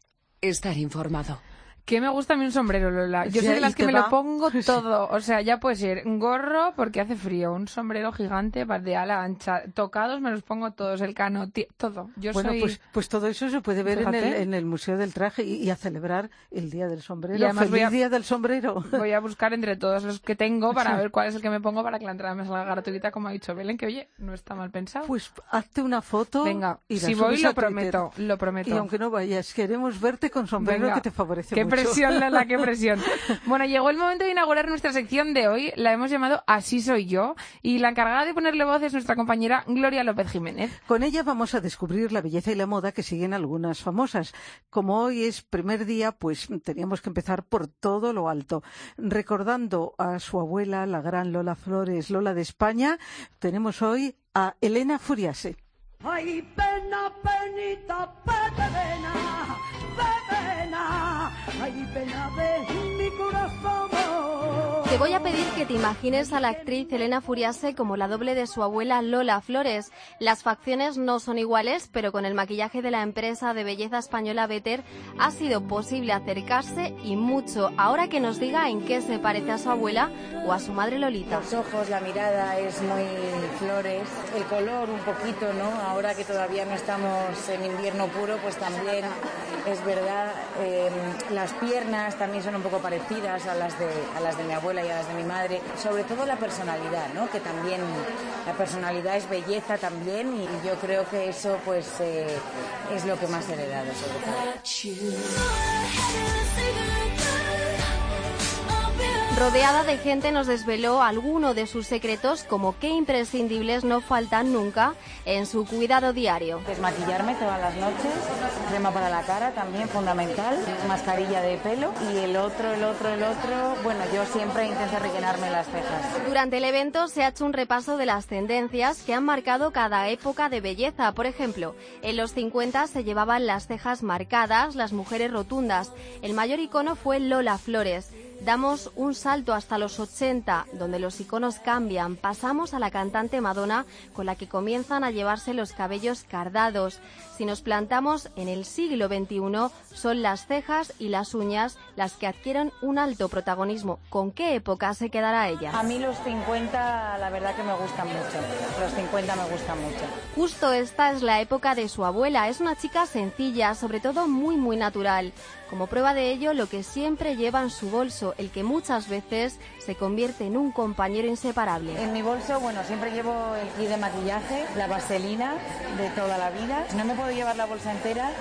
Estar 0.44 0.76
informado. 0.78 1.40
Que 1.86 2.00
me 2.00 2.08
gusta 2.08 2.36
a 2.36 2.38
mí 2.38 2.46
un 2.46 2.52
sombrero, 2.54 2.90
Lola. 2.92 3.26
Yo 3.26 3.42
Sí, 3.42 3.48
soy 3.48 3.56
de 3.56 3.60
las 3.62 3.76
que 3.76 3.86
me 3.86 3.92
va. 3.92 4.04
lo 4.04 4.10
pongo 4.10 4.50
todo. 4.66 5.10
O 5.10 5.20
sea, 5.20 5.42
ya 5.42 5.60
puede 5.60 5.76
ser 5.76 6.04
un 6.08 6.18
gorro 6.18 6.72
porque 6.78 7.02
hace 7.02 7.18
frío, 7.18 7.52
un 7.52 7.68
sombrero 7.68 8.14
gigante 8.14 8.64
de 8.66 8.96
ala 8.96 9.22
ancha, 9.22 9.64
tocados 9.74 10.22
me 10.22 10.32
los 10.32 10.44
pongo 10.44 10.72
todos, 10.72 11.02
el 11.02 11.14
canoti, 11.14 11.68
todo. 11.76 12.10
Yo 12.16 12.32
Bueno, 12.32 12.52
soy... 12.52 12.62
pues, 12.62 12.82
pues 12.94 13.10
todo 13.10 13.28
eso 13.28 13.50
se 13.50 13.60
puede 13.60 13.84
ver 13.84 14.00
en 14.00 14.08
el, 14.14 14.24
Fíjate. 14.24 14.42
en 14.44 14.54
el 14.54 14.64
Museo 14.66 14.96
del 14.98 15.14
Traje 15.14 15.44
y, 15.44 15.56
y 15.56 15.70
a 15.72 15.76
celebrar 15.76 16.30
el 16.52 16.70
Día 16.70 16.88
del 16.88 17.02
Sombrero. 17.02 17.38
Y 17.38 17.44
además 17.44 17.66
¡Feliz 17.66 17.72
voy 17.72 17.82
a- 17.82 17.90
Día 17.90 18.10
del 18.10 18.24
Sombrero! 18.24 18.84
Voy 18.98 19.12
a 19.12 19.20
buscar 19.20 19.54
entre 19.54 19.76
todos 19.76 20.04
los 20.04 20.22
que 20.22 20.38
tengo 20.38 20.74
para 20.74 20.96
ver 20.96 21.12
cuál 21.12 21.28
es 21.28 21.36
el 21.36 21.42
que 21.42 21.50
me 21.50 21.60
pongo 21.60 21.84
para 21.84 22.00
que 22.00 22.06
la 22.06 22.12
entrada 22.12 22.34
me 22.34 22.46
salga 22.46 22.64
gratuita, 22.64 23.12
como 23.12 23.28
ha 23.28 23.32
dicho 23.32 23.54
Belén, 23.56 23.78
que 23.78 23.88
oye, 23.88 24.08
no 24.20 24.34
está 24.34 24.56
mal 24.56 24.72
pensado. 24.72 25.06
Pues 25.06 25.34
hazte 25.52 25.82
una 25.82 26.02
foto. 26.02 26.46
Venga, 26.46 26.80
y 26.88 26.98
si 27.00 27.14
voy 27.14 27.42
lo 27.42 27.54
prometo, 27.54 28.12
lo 28.16 28.38
prometo. 28.38 28.70
Y 28.70 28.74
aunque 28.78 28.98
no 28.98 29.10
vayas, 29.10 29.54
queremos 29.54 30.00
verte 30.00 30.32
con 30.32 30.48
sombrero 30.48 30.84
Venga. 30.84 30.96
que 30.96 31.02
te 31.02 31.12
favorece 31.12 31.54
Qué 31.54 31.66
mucho. 31.66 31.73
Presión, 31.74 32.20
Lola, 32.20 32.46
qué 32.46 32.58
presión. 32.60 33.00
Bueno, 33.46 33.66
llegó 33.66 33.90
el 33.90 33.98
momento 33.98 34.26
de 34.26 34.32
inaugurar 34.32 34.68
nuestra 34.68 34.94
sección 34.94 35.34
de 35.34 35.48
hoy. 35.48 35.72
La 35.76 35.92
hemos 35.92 36.10
llamado 36.10 36.44
Así 36.48 36.82
soy 36.82 37.06
yo. 37.06 37.36
Y 37.62 37.80
la 37.80 37.90
encargada 37.90 38.26
de 38.26 38.34
ponerle 38.34 38.64
voz 38.66 38.82
es 38.84 38.94
nuestra 38.94 39.16
compañera 39.16 39.64
Gloria 39.68 40.04
López 40.04 40.30
Jiménez. 40.32 40.72
Con 40.88 41.04
ella 41.04 41.24
vamos 41.24 41.54
a 41.56 41.62
descubrir 41.62 42.12
la 42.12 42.22
belleza 42.22 42.52
y 42.52 42.56
la 42.56 42.66
moda 42.68 42.92
que 42.92 43.04
siguen 43.04 43.34
algunas 43.34 43.82
famosas. 43.82 44.34
Como 44.70 45.00
hoy 45.00 45.24
es 45.24 45.42
primer 45.42 45.86
día, 45.86 46.12
pues 46.12 46.48
teníamos 46.64 47.02
que 47.02 47.10
empezar 47.10 47.44
por 47.44 47.68
todo 47.68 48.14
lo 48.14 48.30
alto. 48.30 48.64
Recordando 48.98 49.96
a 49.98 50.20
su 50.20 50.40
abuela, 50.40 50.86
la 50.86 51.02
gran 51.02 51.32
Lola 51.32 51.56
Flores, 51.56 52.10
Lola 52.10 52.34
de 52.34 52.42
España, 52.42 52.98
tenemos 53.40 53.82
hoy 53.82 54.16
a 54.34 54.56
Elena 54.62 55.00
Furiase. 55.00 55.58
Ay, 56.04 56.42
pena, 56.56 57.14
penita, 57.24 58.14
pena, 58.26 58.70
pena, 60.28 61.23
Te 64.90 65.00
voy 65.00 65.14
a 65.14 65.24
pedir 65.24 65.46
que 65.58 65.66
te 65.66 65.74
imagines 65.74 66.34
a 66.34 66.40
la 66.40 66.50
actriz 66.50 66.92
Elena 66.92 67.20
Furiase 67.20 67.74
como 67.74 67.98
la 67.98 68.08
doble 68.08 68.36
de 68.36 68.46
su 68.46 68.62
abuela 68.62 69.02
Lola 69.02 69.42
Flores. 69.42 69.92
Las 70.20 70.44
facciones 70.44 70.98
no 70.98 71.20
son 71.20 71.40
iguales, 71.40 71.90
pero 71.92 72.12
con 72.12 72.26
el 72.26 72.36
maquillaje 72.36 72.84
de 72.84 72.92
la 72.92 73.02
empresa 73.02 73.56
de 73.56 73.64
belleza 73.64 73.98
española 73.98 74.46
Better 74.46 74.84
ha 75.18 75.32
sido 75.32 75.68
posible 75.68 76.14
acercarse 76.14 76.96
y 77.04 77.16
mucho. 77.16 77.72
Ahora 77.78 78.08
que 78.08 78.20
nos 78.20 78.40
diga 78.40 78.70
en 78.70 78.86
qué 78.86 79.02
se 79.02 79.18
parece 79.18 79.52
a 79.52 79.58
su 79.58 79.72
abuela 79.72 80.12
o 80.46 80.52
a 80.54 80.60
su 80.60 80.74
madre 80.74 81.00
Lolita. 81.00 81.40
Los 81.40 81.54
ojos, 81.54 81.90
la 81.90 82.00
mirada 82.00 82.60
es 82.60 82.80
muy 82.84 83.04
flores, 83.58 84.08
el 84.38 84.44
color 84.44 84.90
un 84.92 85.00
poquito, 85.00 85.52
¿no? 85.54 85.72
Ahora 85.88 86.14
que 86.14 86.24
todavía 86.24 86.66
no 86.66 86.74
estamos 86.74 87.50
en 87.50 87.66
invierno 87.66 88.08
puro, 88.08 88.38
pues 88.44 88.58
también 88.58 89.06
es 89.68 89.84
verdad. 89.86 90.32
eh, 90.62 90.73
las 91.34 91.52
piernas 91.54 92.18
también 92.18 92.44
son 92.44 92.56
un 92.56 92.62
poco 92.62 92.80
parecidas 92.80 93.46
a 93.48 93.56
las 93.56 93.78
de 93.80 93.88
a 94.16 94.20
las 94.20 94.38
de 94.38 94.44
mi 94.44 94.54
abuela 94.54 94.86
y 94.86 94.90
a 94.90 94.98
las 94.98 95.08
de 95.08 95.14
mi 95.14 95.24
madre. 95.24 95.62
Sobre 95.82 96.04
todo 96.04 96.26
la 96.26 96.36
personalidad, 96.36 97.14
¿no? 97.14 97.30
Que 97.30 97.40
también 97.40 97.82
la 98.46 98.54
personalidad 98.54 99.18
es 99.18 99.30
belleza 99.30 99.78
también 99.78 100.34
y 100.34 100.48
yo 100.66 100.76
creo 100.76 101.08
que 101.10 101.30
eso 101.30 101.58
pues 101.66 101.88
eh, 102.00 102.28
es 102.94 103.06
lo 103.06 103.18
que 103.20 103.28
más 103.28 103.48
he 103.50 103.54
heredado 103.54 103.92
sobre 103.94 104.20
todo. 104.26 104.34
Rodeada 109.44 109.84
de 109.84 109.98
gente 109.98 110.32
nos 110.32 110.48
desveló 110.48 111.02
alguno 111.02 111.54
de 111.54 111.68
sus 111.68 111.86
secretos 111.86 112.46
como 112.46 112.80
qué 112.80 112.88
imprescindibles 112.88 113.84
no 113.84 114.00
faltan 114.00 114.54
nunca 114.54 114.94
en 115.26 115.46
su 115.48 115.66
cuidado 115.66 116.14
diario. 116.14 116.62
Desmaquillarme 116.66 117.36
todas 117.36 117.60
las 117.60 117.76
noches, 117.76 118.14
crema 118.70 118.92
para 118.92 119.10
la 119.10 119.22
cara 119.24 119.52
también 119.52 119.90
fundamental, 119.90 120.58
mascarilla 120.88 121.42
de 121.42 121.58
pelo 121.58 121.92
y 122.14 122.20
el 122.20 122.38
otro, 122.38 122.74
el 122.74 122.86
otro, 122.86 123.10
el 123.10 123.22
otro, 123.22 123.76
bueno, 123.84 124.00
yo 124.16 124.26
siempre 124.28 124.66
intento 124.66 124.98
rellenarme 125.00 125.52
las 125.52 125.68
cejas. 125.68 126.26
Durante 126.26 126.60
el 126.60 126.64
evento 126.64 127.10
se 127.10 127.26
ha 127.26 127.28
hecho 127.28 127.44
un 127.44 127.52
repaso 127.52 127.98
de 127.98 128.06
las 128.06 128.28
tendencias 128.28 129.04
que 129.04 129.14
han 129.14 129.26
marcado 129.26 129.72
cada 129.72 130.08
época 130.08 130.48
de 130.48 130.62
belleza. 130.62 131.12
Por 131.12 131.26
ejemplo, 131.26 131.76
en 132.02 132.16
los 132.16 132.32
50 132.32 132.88
se 132.88 133.04
llevaban 133.04 133.46
las 133.46 133.68
cejas 133.68 134.04
marcadas, 134.04 134.76
las 134.76 134.94
mujeres 134.94 135.34
rotundas. 135.34 135.92
El 136.22 136.34
mayor 136.34 136.60
icono 136.60 136.96
fue 136.96 137.20
Lola 137.20 137.58
Flores. 137.58 138.10
Damos 138.42 138.92
un 138.96 139.16
salto 139.16 139.54
hasta 139.54 139.78
los 139.78 140.00
80, 140.00 140.68
donde 140.74 141.00
los 141.00 141.20
iconos 141.22 141.60
cambian. 141.60 142.16
Pasamos 142.16 142.74
a 142.74 142.80
la 142.80 142.92
cantante 142.92 143.40
Madonna, 143.40 143.86
con 144.14 144.26
la 144.26 144.36
que 144.36 144.48
comienzan 144.48 145.04
a 145.04 145.12
llevarse 145.12 145.54
los 145.54 145.72
cabellos 145.72 146.26
cardados. 146.30 147.00
Si 147.38 147.46
nos 147.46 147.62
plantamos 147.62 148.30
en 148.36 148.48
el 148.48 148.66
siglo 148.66 149.08
XXI, 149.08 149.70
son 149.94 150.22
las 150.22 150.46
cejas 150.46 150.94
y 151.00 151.08
las 151.08 151.34
uñas 151.34 151.78
las 151.96 152.14
que 152.14 152.28
adquieren 152.28 152.72
un 152.82 153.00
alto 153.00 153.30
protagonismo. 153.30 154.00
¿Con 154.10 154.32
qué 154.32 154.56
época 154.56 154.94
se 154.94 155.10
quedará 155.10 155.50
ella? 155.50 155.72
A 155.78 155.84
mí 155.84 156.00
los 156.00 156.18
50 156.20 157.18
la 157.18 157.30
verdad 157.30 157.56
que 157.56 157.64
me 157.64 157.74
gustan 157.76 158.08
mucho, 158.08 158.38
los 158.80 158.92
50 158.94 159.36
me 159.36 159.50
gustan 159.50 159.82
mucho. 159.82 160.04
Justo 160.36 160.74
esta 160.74 161.12
es 161.12 161.24
la 161.24 161.42
época 161.42 161.76
de 161.76 161.90
su 161.90 162.06
abuela. 162.06 162.50
Es 162.50 162.60
una 162.60 162.76
chica 162.76 163.06
sencilla, 163.06 163.74
sobre 163.76 164.00
todo 164.00 164.28
muy 164.28 164.58
muy 164.58 164.78
natural. 164.78 165.34
Como 165.70 165.88
prueba 165.88 166.14
de 166.14 166.32
ello, 166.32 166.54
lo 166.54 166.68
que 166.68 166.84
siempre 166.84 167.36
lleva 167.36 167.64
en 167.64 167.72
su 167.72 167.90
bolso, 167.90 168.33
el 168.38 168.50
que 168.50 168.64
muchas 168.64 169.08
veces 169.08 169.60
se 169.84 169.96
convierte 169.96 170.46
en 170.46 170.58
un 170.58 170.72
compañero 170.72 171.28
inseparable. 171.28 172.02
En 172.02 172.14
mi 172.14 172.22
bolso, 172.22 172.60
bueno, 172.60 172.82
siempre 172.86 173.12
llevo 173.12 173.56
el 173.56 173.68
kit 173.70 173.90
de 173.90 173.98
maquillaje, 173.98 174.66
la 174.76 174.88
vaselina 174.88 175.54
de 175.98 176.10
toda 176.12 176.38
la 176.38 176.50
vida. 176.50 176.86
No 176.96 177.06
me 177.06 177.14
puedo 177.16 177.32
llevar 177.32 177.56
la 177.56 177.66
bolsa 177.66 177.92
entera, 177.92 178.32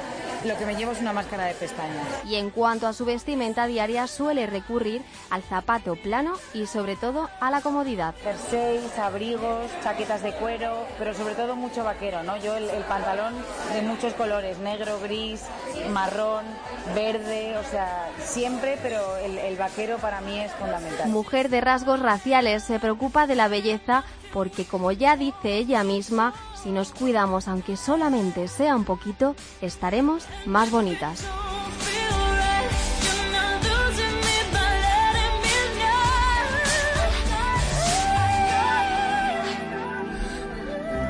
lo 0.45 0.57
que 0.59 0.67
me 0.67 0.75
llevo 0.75 0.93
es 0.93 1.01
una 1.01 1.13
máscara 1.13 1.45
de 1.45 1.55
pestañas. 1.55 2.05
Y 2.25 2.35
en 2.37 2.51
cuanto 2.51 2.87
a 2.89 2.93
su 2.93 3.05
vestimenta 3.05 3.67
diaria, 3.67 4.07
suele 4.07 4.47
recurrir 4.47 5.03
al 5.31 5.43
zapato 5.43 5.95
plano 5.97 6.35
y 6.53 6.67
sobre 6.67 6.97
todo 6.97 7.31
a 7.41 7.51
la 7.51 7.61
comodidad. 7.61 8.15
Jerseys, 8.23 8.99
abrigos, 8.99 9.71
chaquetas 9.85 10.23
de 10.23 10.33
cuero, 10.33 10.85
pero 10.99 11.15
sobre 11.15 11.35
todo 11.35 11.55
mucho 11.55 11.85
vaquero, 11.85 12.23
¿no? 12.25 12.37
Yo 12.39 12.57
el, 12.57 12.69
el 12.71 12.83
pantalón 12.85 13.35
de 13.73 13.83
muchos 13.83 14.15
colores, 14.15 14.59
negro, 14.59 14.99
gris, 15.01 15.43
marrón, 15.91 16.45
verde, 16.95 17.57
o 17.57 17.71
sea, 17.71 18.09
siempre, 18.21 18.79
pero 18.83 19.17
el, 19.19 19.39
el 19.39 19.57
vaquero 19.57 19.72
para 20.01 20.21
mí 20.21 20.39
es 20.39 20.53
fundamental. 20.53 21.09
Mujer 21.09 21.49
de 21.49 21.61
rasgos 21.61 22.01
raciales, 22.01 22.65
se 22.65 22.79
preocupa 22.79 23.27
de 23.27 23.35
la 23.35 23.49
belleza 23.49 24.05
porque, 24.33 24.65
como 24.65 24.93
ya 24.93 25.17
dice 25.17 25.57
ella 25.57 25.85
misma, 25.85 26.35
si 26.63 26.71
nos 26.71 26.93
cuidamos, 26.93 27.49
aunque 27.49 27.77
solamente 27.77 28.49
sea 28.49 28.77
un 28.77 28.85
poquito, 28.85 29.35
estaremos 29.61 30.27
más 30.47 30.71
bonitas. 30.71 31.25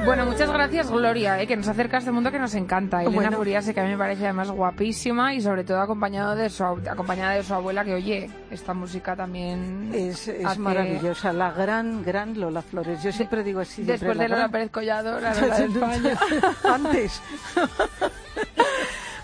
Bueno, 0.05 0.27
muchas 0.27 0.51
gracias, 0.53 0.91
Gloria, 0.91 1.41
eh, 1.41 1.47
que 1.47 1.57
nos 1.57 1.69
acerca 1.69 1.97
a 1.97 2.01
este 2.01 2.11
mundo 2.11 2.31
que 2.33 2.39
nos 2.39 2.55
encanta. 2.57 3.01
Elena 3.03 3.15
Bueno. 3.15 3.37
Furiase, 3.37 3.73
que 3.73 3.81
a 3.81 3.85
mí 3.85 3.91
me 3.91 3.97
parece 3.99 4.25
además 4.25 4.51
guapísima 4.51 5.33
y 5.33 5.41
sobre 5.41 5.63
todo 5.63 5.81
acompañado 5.81 6.35
de 6.35 6.51
su, 6.51 6.65
acompañada 6.65 7.35
de 7.35 7.45
su 7.45 7.55
abuela, 7.55 7.85
que 7.85 7.95
oye, 7.95 8.29
esta 8.51 8.75
música 8.75 9.15
también 9.15 9.91
Es, 9.95 10.27
es 10.29 10.45
hace- 10.45 10.59
maravillosa, 10.59 11.33
la 11.33 11.53
gran, 11.53 12.03
gran 12.03 12.39
Lola 12.39 12.63
Flores. 12.63 13.01
Yo 13.03 13.13
siempre 13.13 13.45
digo 13.45 13.61
así. 13.61 13.85
Después 13.85 14.19
de 14.19 14.25
Lola 14.29 14.37
gran. 14.41 14.51
Pérez 14.51 14.71
Collado, 14.71 15.21
la 15.21 15.35
Lola 15.35 15.59
de 15.59 15.65
España. 15.73 16.19
Antes. 16.65 17.23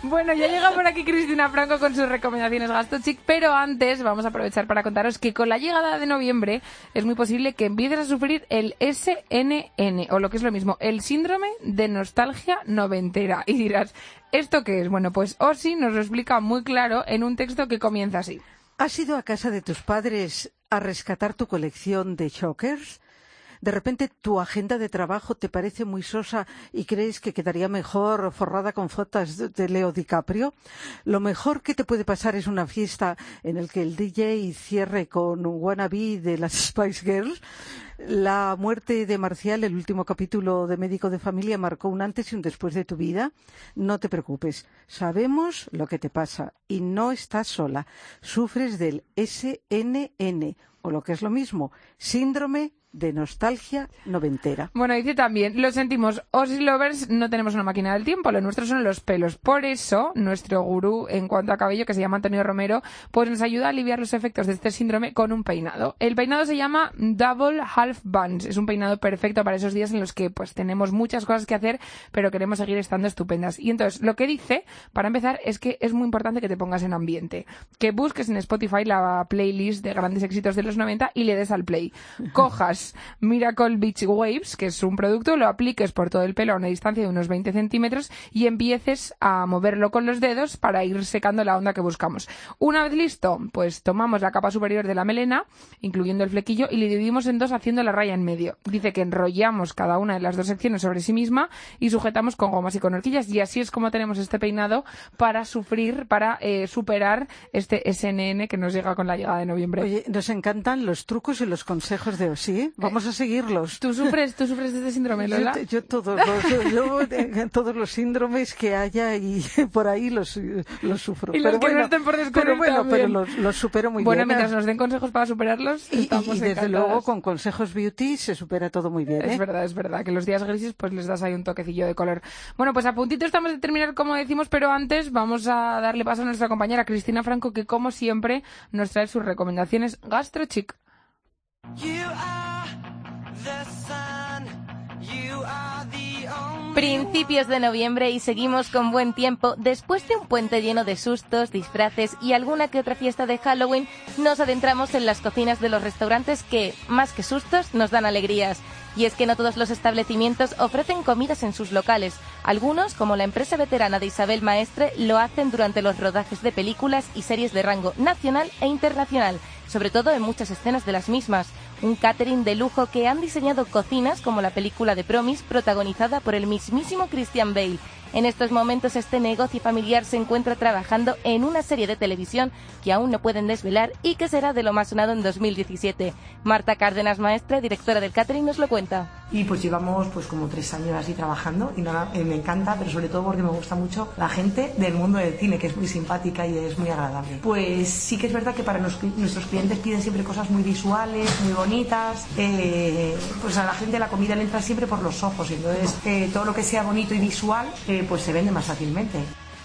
Bueno, 0.03 0.33
ya 0.33 0.47
llega 0.47 0.71
por 0.71 0.87
aquí 0.87 1.05
Cristina 1.05 1.51
Franco 1.51 1.81
con 1.81 1.93
sus 1.93 2.09
recomendaciones 2.09 2.71
Gasto 2.71 3.01
Chic, 3.01 3.19
pero 3.27 3.53
antes 3.53 4.01
vamos 4.01 4.25
a 4.25 4.29
aprovechar 4.29 4.69
para 4.69 4.85
contaros 4.85 5.19
que 5.19 5.35
con 5.35 5.49
la 5.49 5.59
llegada 5.59 5.99
de 5.99 6.07
noviembre 6.07 6.63
es 6.95 7.05
muy 7.05 7.17
posible 7.17 7.55
que 7.55 7.65
empieces 7.65 7.99
a 7.99 8.05
sufrir 8.05 8.47
el 8.49 8.77
SNN, 8.79 10.07
o 10.11 10.21
lo 10.21 10.31
que 10.31 10.37
es 10.37 10.45
lo 10.45 10.53
mismo, 10.53 10.77
el 10.79 11.01
síndrome 11.01 11.49
de 11.63 11.89
nostalgia 11.89 12.61
noventera. 12.65 13.43
Y 13.47 13.55
dirás, 13.55 13.93
¿esto 14.31 14.63
qué 14.63 14.83
es? 14.83 14.89
Bueno, 14.89 15.11
pues 15.11 15.35
Osi 15.41 15.75
nos 15.75 15.93
lo 15.93 16.01
explica 16.01 16.39
muy 16.39 16.63
claro 16.63 17.03
en 17.09 17.25
un 17.25 17.35
texto 17.35 17.67
que 17.67 17.81
comienza 17.81 18.21
así. 18.21 18.41
¿Has 18.79 18.97
ido 19.01 19.17
a 19.17 19.25
casa 19.25 19.51
de 19.51 19.63
tus 19.63 19.83
padres 19.83 20.53
a 20.71 20.79
rescatar 20.79 21.35
tu 21.35 21.49
colección 21.49 22.15
de 22.15 22.31
chokers? 22.31 23.01
De 23.61 23.71
repente 23.71 24.09
tu 24.21 24.41
agenda 24.41 24.79
de 24.79 24.89
trabajo 24.89 25.35
te 25.35 25.49
parece 25.49 25.85
muy 25.85 26.03
sosa 26.03 26.47
y 26.73 26.85
crees 26.85 27.21
que 27.21 27.33
quedaría 27.35 27.69
mejor 27.69 28.33
forrada 28.33 28.73
con 28.73 28.89
fotos 28.89 29.37
de- 29.53 29.69
Leo 29.69 29.93
DiCaprio. 29.93 30.55
Lo 31.05 31.21
mejor 31.21 31.63
que 31.63 31.75
te 31.75 31.85
puede 31.85 32.05
pasar 32.05 32.37
es 32.37 32.47
una 32.47 32.67
fiesta 32.67 33.17
en 33.43 33.57
el 33.57 33.71
que 33.71 33.83
el 33.83 33.97
DJ 33.97 34.53
cierre 34.55 35.09
con 35.09 35.45
un 35.47 35.57
wannabe 35.63 36.21
de 36.21 36.39
las 36.39 36.53
Spice 36.73 37.05
Girls. 37.05 37.41
La 37.99 38.55
muerte 38.57 39.07
de 39.07 39.19
Marcial, 39.19 39.65
el 39.65 39.75
último 39.75 40.05
capítulo 40.05 40.69
de 40.69 40.77
Médico 40.77 41.11
de 41.11 41.19
Familia, 41.19 41.59
marcó 41.59 41.89
un 41.89 42.01
antes 42.01 42.33
y 42.33 42.37
un 42.37 42.43
después 42.43 42.73
de 42.75 42.85
tu 42.85 42.97
vida. 42.97 43.33
No 43.75 43.99
te 43.99 44.09
preocupes, 44.09 44.67
sabemos 44.87 45.69
lo 45.73 45.89
que 45.89 45.99
te 45.99 46.09
pasa 46.09 46.55
y 46.69 46.81
no 46.81 47.11
estás 47.11 47.49
sola. 47.49 47.89
Sufres 48.21 48.79
del 48.79 49.03
SNN, 49.17 50.57
o 50.83 50.91
lo 50.93 51.03
que 51.03 51.13
es 51.13 51.23
lo 51.23 51.31
mismo, 51.31 51.73
síndrome 51.99 52.73
de 52.93 53.13
nostalgia 53.13 53.89
noventera. 54.07 54.71
Bueno, 54.75 54.95
dice 54.95 55.15
también, 55.15 55.61
lo 55.61 55.71
sentimos, 55.73 56.23
Ozzy 56.31 56.61
Lovers 56.61 57.11
no 57.11 57.29
tenemos 57.29 57.55
una 57.55 57.63
máquina 57.63 57.93
del 57.93 58.05
tiempo, 58.05 58.33
lo 58.33 58.41
nuestro 58.41 58.67
son 58.67 58.83
los 58.83 59.01
pelos. 59.01 59.37
Por 59.37 59.65
eso, 59.65 60.13
nuestro 60.15 60.63
gurú 60.63 61.07
en 61.09 61.29
cuanto 61.29 61.53
a 61.53 61.59
cabello, 61.59 61.85
que 61.85 61.95
se 61.95 62.01
llama 62.01 62.17
Antonio 62.17 62.43
Romero, 62.43 62.83
pues 63.11 63.29
nos 63.29 63.43
ayuda 63.43 63.67
a 63.67 63.69
aliviar 63.71 63.99
los 63.99 64.15
efectos 64.15 64.47
de 64.47 64.55
este 64.55 64.71
síndrome 64.71 65.13
con 65.13 65.33
un 65.33 65.45
peinado. 65.45 65.97
El 65.99 66.15
peinado 66.15 66.47
se 66.47 66.57
llama 66.57 66.93
Double 66.97 67.61
Half 67.63 68.01
Buns. 68.05 68.47
Es 68.47 68.57
un 68.57 68.67
peinado 68.67 68.99
perfecto 68.99 69.45
para 69.45 69.57
esos 69.57 69.75
días 69.75 69.93
en 69.93 70.01
los 70.01 70.13
que 70.13 70.31
pues 70.31 70.55
tenemos 70.55 70.93
muchas 70.93 71.27
cosas 71.27 71.47
que 71.47 71.55
hacer, 71.55 71.81
pero 72.11 72.31
queremos 72.31 72.59
seguir 72.59 72.79
estando 72.79 73.07
estupendas. 73.07 73.59
Y 73.59 73.71
entonces, 73.71 74.01
lo 74.03 74.17
que 74.17 74.27
dice, 74.27 74.65
para 74.93 75.09
empezar, 75.09 75.41
es 75.45 75.59
que 75.59 75.77
es 75.81 75.93
muy 75.93 76.05
importante 76.05 76.41
que 76.41 76.49
te 76.49 76.57
pongas 76.57 76.83
en 76.83 76.95
ambiente. 76.95 77.47
Que 77.79 77.91
busques 77.91 78.29
en 78.29 78.37
Spotify 78.39 78.85
la 78.85 79.27
playlist 79.29 79.85
de 79.85 79.93
grandes 79.93 80.23
éxitos 80.23 80.57
de 80.57 80.63
los 80.63 80.77
90 80.77 81.11
y 81.15 81.25
le 81.25 81.37
des 81.37 81.51
al 81.51 81.65
play. 81.65 81.93
Cojas 82.33 82.78
Miracle 83.21 83.77
Beach 83.77 84.05
Waves, 84.07 84.57
que 84.57 84.67
es 84.67 84.83
un 84.83 84.97
producto, 84.97 85.37
lo 85.37 85.47
apliques 85.47 85.93
por 85.93 86.11
todo 86.11 86.23
el 86.23 86.35
pelo 86.35 86.53
a 86.53 86.57
una 86.57 86.69
distancia 86.69 87.03
de 87.03 87.09
unos 87.09 87.29
20 87.29 87.53
centímetros 87.53 88.11
y 88.33 88.47
empieces 88.47 89.15
a 89.21 89.47
moverlo 89.47 89.91
con 89.91 90.07
los 90.07 90.21
dedos 90.21 90.57
para 90.57 90.85
ir 90.85 91.05
secando 91.05 91.45
la 91.45 91.57
onda 91.57 91.75
que 91.75 91.81
buscamos. 91.81 92.29
Una 92.59 92.83
vez 92.85 92.93
listo, 92.93 93.39
pues 93.53 93.83
tomamos 93.83 94.21
la 94.21 94.31
capa 94.31 94.51
superior 94.51 94.87
de 94.87 94.95
la 94.95 95.05
melena, 95.05 95.45
incluyendo 95.81 96.25
el 96.25 96.31
flequillo, 96.31 96.69
y 96.71 96.77
le 96.77 96.89
dividimos 96.89 97.27
en 97.27 97.39
dos 97.39 97.53
haciendo 97.53 97.83
la 97.83 97.93
raya 97.93 98.15
en 98.15 98.25
medio. 98.25 98.59
Dice 98.65 98.93
que 98.93 99.03
enrollamos 99.03 99.75
cada 99.75 99.99
una 99.99 100.15
de 100.15 100.21
las 100.21 100.37
dos 100.37 100.47
secciones 100.47 100.83
sobre 100.83 101.01
sí 101.01 101.13
misma 101.13 101.51
y 101.79 101.91
sujetamos 101.91 102.37
con 102.37 102.51
gomas 102.51 102.75
y 102.75 102.81
con 102.81 102.95
horquillas 102.95 103.29
y 103.29 103.41
así 103.41 103.61
es 103.61 103.71
como 103.71 103.91
tenemos 103.91 104.19
este 104.19 104.39
peinado 104.39 104.85
para 105.17 105.45
sufrir, 105.45 106.07
para 106.07 106.39
eh, 106.41 106.67
superar 106.67 107.29
este 107.53 107.83
SNN 107.93 108.49
que 108.49 108.57
nos 108.57 108.73
llega 108.73 108.95
con 108.95 109.07
la 109.07 109.17
llegada 109.17 109.39
de 109.39 109.47
noviembre. 109.47 109.83
Oye, 109.83 110.05
nos 110.09 110.29
encantan 110.29 110.87
los 110.87 111.07
trucos 111.07 111.41
y 111.41 111.47
los 111.47 111.65
consejos 111.65 112.19
de 112.19 112.31
Osi. 112.31 112.68
¿Eh? 112.69 112.73
Vamos 112.77 113.07
a 113.07 113.13
seguirlos. 113.13 113.79
¿Tú 113.81 113.93
sufres, 113.95 114.35
tú 114.35 114.47
sufres 114.47 114.73
de 114.73 114.79
este 114.79 114.93
síndrome, 114.93 115.29
Lola? 115.29 115.55
Yo, 115.57 115.63
yo 115.63 115.85
todos 115.85 116.19
los, 116.19 116.73
yo, 116.73 117.01
eh, 117.03 117.49
todos 117.53 117.75
los 117.75 117.91
síndromes 117.91 118.55
que 118.55 118.75
haya 118.75 119.17
y 119.17 119.43
por 119.73 119.89
ahí 119.89 120.11
los, 120.11 120.39
los 120.83 121.03
sufro. 121.03 121.35
Y 121.35 121.41
los 121.41 121.53
pero 121.53 121.61
que 121.61 121.67
no 121.67 121.73
bueno, 121.73 121.85
estén 121.85 122.05
por 122.05 122.15
pero 122.15 122.25
descubrir 122.25 122.57
bueno, 122.57 122.77
también. 122.77 122.97
pero 122.97 123.09
los, 123.09 123.39
los 123.39 123.57
supero 123.57 123.91
muy 123.91 124.05
bueno, 124.05 124.21
bien. 124.21 124.29
mientras 124.29 124.53
nos 124.53 124.65
den 124.67 124.77
consejos 124.77 125.11
para 125.11 125.27
superarlos, 125.27 125.93
y, 125.93 126.03
estamos 126.03 126.27
y 126.27 126.31
desde 126.41 126.51
encantadas. 126.53 126.71
luego 126.71 127.03
con 127.03 127.21
consejos 127.21 127.75
beauty 127.75 128.17
se 128.17 128.35
supera 128.35 128.71
todo 128.71 128.91
muy 128.91 129.05
bien. 129.05 129.23
¿eh? 129.23 129.33
Es 129.33 129.39
verdad, 129.39 129.65
es 129.65 129.75
verdad, 129.75 130.05
que 130.05 130.13
los 130.13 130.27
días 130.27 130.43
grises 130.45 130.75
pues 130.75 130.93
les 130.93 131.07
das 131.07 131.23
ahí 131.23 131.35
un 131.35 131.45
toquecillo 131.45 131.87
de 131.87 131.95
color. 131.95 132.23
Bueno, 132.57 132.73
pues 132.73 132.87
a 132.87 132.95
puntito 132.95 133.25
estamos 133.27 133.53
de 133.53 133.59
terminar, 133.59 133.95
como 133.95 134.15
decimos, 134.15 134.49
pero 134.49 134.71
antes 134.71 135.13
vamos 135.13 135.47
a 135.47 135.81
darle 135.81 136.05
paso 136.05 136.23
a 136.23 136.25
nuestra 136.25 136.49
compañera 136.49 136.85
Cristina 136.85 137.23
Franco, 137.23 137.53
que 137.53 137.67
como 137.67 137.91
siempre 137.91 138.43
nos 138.73 138.91
trae 138.91 139.07
sus 139.07 139.25
recomendaciones 139.25 139.99
gastrochic. 140.03 140.77
You 141.77 142.03
are 142.09 142.48
Principios 146.79 147.49
de 147.49 147.59
noviembre 147.59 148.13
y 148.13 148.21
seguimos 148.21 148.69
con 148.69 148.93
buen 148.93 149.13
tiempo. 149.13 149.57
Después 149.57 150.07
de 150.07 150.15
un 150.15 150.29
puente 150.29 150.63
lleno 150.63 150.85
de 150.85 150.95
sustos, 150.95 151.51
disfraces 151.51 152.17
y 152.23 152.35
alguna 152.35 152.69
que 152.69 152.79
otra 152.79 152.95
fiesta 152.95 153.27
de 153.27 153.37
Halloween, 153.37 153.89
nos 154.17 154.39
adentramos 154.39 154.95
en 154.95 155.05
las 155.05 155.21
cocinas 155.21 155.61
de 155.61 155.71
los 155.71 155.83
restaurantes 155.83 156.45
que, 156.45 156.77
más 156.87 157.13
que 157.13 157.25
sustos, 157.25 157.75
nos 157.75 157.91
dan 157.91 158.07
alegrías. 158.07 158.61
Y 158.95 159.07
es 159.07 159.15
que 159.15 159.27
no 159.27 159.35
todos 159.35 159.57
los 159.57 159.71
establecimientos 159.71 160.55
ofrecen 160.61 161.03
comidas 161.03 161.43
en 161.43 161.53
sus 161.53 161.73
locales. 161.73 162.15
Algunos, 162.45 162.95
como 162.95 163.17
la 163.17 163.25
empresa 163.25 163.57
veterana 163.57 163.99
de 163.99 164.07
Isabel 164.07 164.43
Maestre, 164.43 164.93
lo 164.99 165.19
hacen 165.19 165.51
durante 165.51 165.83
los 165.83 165.99
rodajes 165.99 166.43
de 166.43 166.53
películas 166.53 167.07
y 167.17 167.23
series 167.23 167.53
de 167.53 167.63
rango 167.63 167.93
nacional 167.97 168.53
e 168.61 168.69
internacional, 168.69 169.41
sobre 169.67 169.91
todo 169.91 170.13
en 170.13 170.23
muchas 170.23 170.53
escenas 170.53 170.87
de 170.87 170.93
las 170.93 171.09
mismas. 171.09 171.49
Un 171.81 171.95
catering 171.95 172.43
de 172.43 172.57
lujo 172.57 172.87
que 172.87 173.07
han 173.07 173.21
diseñado 173.21 173.65
cocinas 173.65 174.21
como 174.21 174.43
la 174.43 174.51
película 174.51 174.97
de 174.97 175.05
Promis, 175.05 175.43
protagonizada 175.43 176.19
por 176.19 176.35
el 176.35 176.49
mismísimo 176.49 177.07
Christian 177.07 177.55
Bale. 177.55 177.79
En 178.15 178.25
estos 178.25 178.51
momentos 178.51 178.97
este 178.97 179.21
negocio 179.21 179.61
familiar 179.61 180.05
se 180.05 180.17
encuentra 180.17 180.57
trabajando 180.57 181.15
en 181.25 181.45
una 181.45 181.63
serie 181.63 181.87
de 181.87 181.97
televisión 181.97 182.51
que 182.83 182.93
aún 182.93 183.11
no 183.11 183.21
pueden 183.21 183.47
desvelar 183.47 183.93
y 184.03 184.15
que 184.15 184.29
será 184.29 184.53
de 184.55 184.63
lo 184.63 184.73
más 184.73 184.89
sonado 184.89 185.13
en 185.13 185.23
2017. 185.23 186.15
Marta 186.43 186.77
Cárdenas 186.77 187.19
Maestre, 187.19 187.61
directora 187.61 188.01
del 188.01 188.13
catering, 188.13 188.47
nos 188.47 188.59
lo 188.59 188.69
cuenta. 188.69 189.09
Y 189.31 189.45
pues 189.45 189.61
llevamos 189.61 190.07
pues 190.09 190.27
como 190.27 190.47
tres 190.47 190.73
años 190.73 190.93
así 190.95 191.13
trabajando 191.13 191.73
y 191.77 191.83
nada, 191.83 192.11
eh, 192.15 192.25
me 192.25 192.37
encanta, 192.37 192.77
pero 192.79 192.91
sobre 192.91 193.09
todo 193.11 193.25
porque 193.25 193.43
me 193.43 193.51
gusta 193.51 193.75
mucho 193.75 194.09
la 194.17 194.29
gente 194.29 194.73
del 194.79 194.95
mundo 194.95 195.19
del 195.19 195.35
cine, 195.35 195.59
que 195.59 195.67
es 195.67 195.77
muy 195.77 195.87
simpática 195.87 196.47
y 196.47 196.57
es 196.57 196.79
muy 196.79 196.89
agradable. 196.89 197.41
Pues 197.43 197.91
sí 197.91 198.17
que 198.17 198.29
es 198.29 198.33
verdad 198.33 198.55
que 198.55 198.63
para 198.63 198.79
nuestros 198.79 199.47
clientes 199.47 199.79
piden 199.81 200.01
siempre 200.01 200.25
cosas 200.25 200.49
muy 200.49 200.63
visuales, 200.63 201.29
muy 201.43 201.53
bonitas. 201.53 202.27
eh, 202.39 203.15
pues 203.43 203.59
a 203.59 203.65
la 203.67 203.75
gente 203.75 203.99
la 203.99 204.09
comida 204.09 204.35
le 204.35 204.43
entra 204.43 204.63
siempre 204.63 204.87
por 204.87 205.03
los 205.03 205.23
ojos, 205.23 205.51
entonces 205.51 205.95
eh, 206.07 206.31
todo 206.33 206.47
lo 206.47 206.55
que 206.55 206.63
sea 206.63 206.83
bonito 206.83 207.13
y 207.15 207.19
visual 207.19 207.67
pues 208.07 208.23
se 208.23 208.33
vende 208.33 208.51
más 208.51 208.67
fácilmente. 208.67 209.19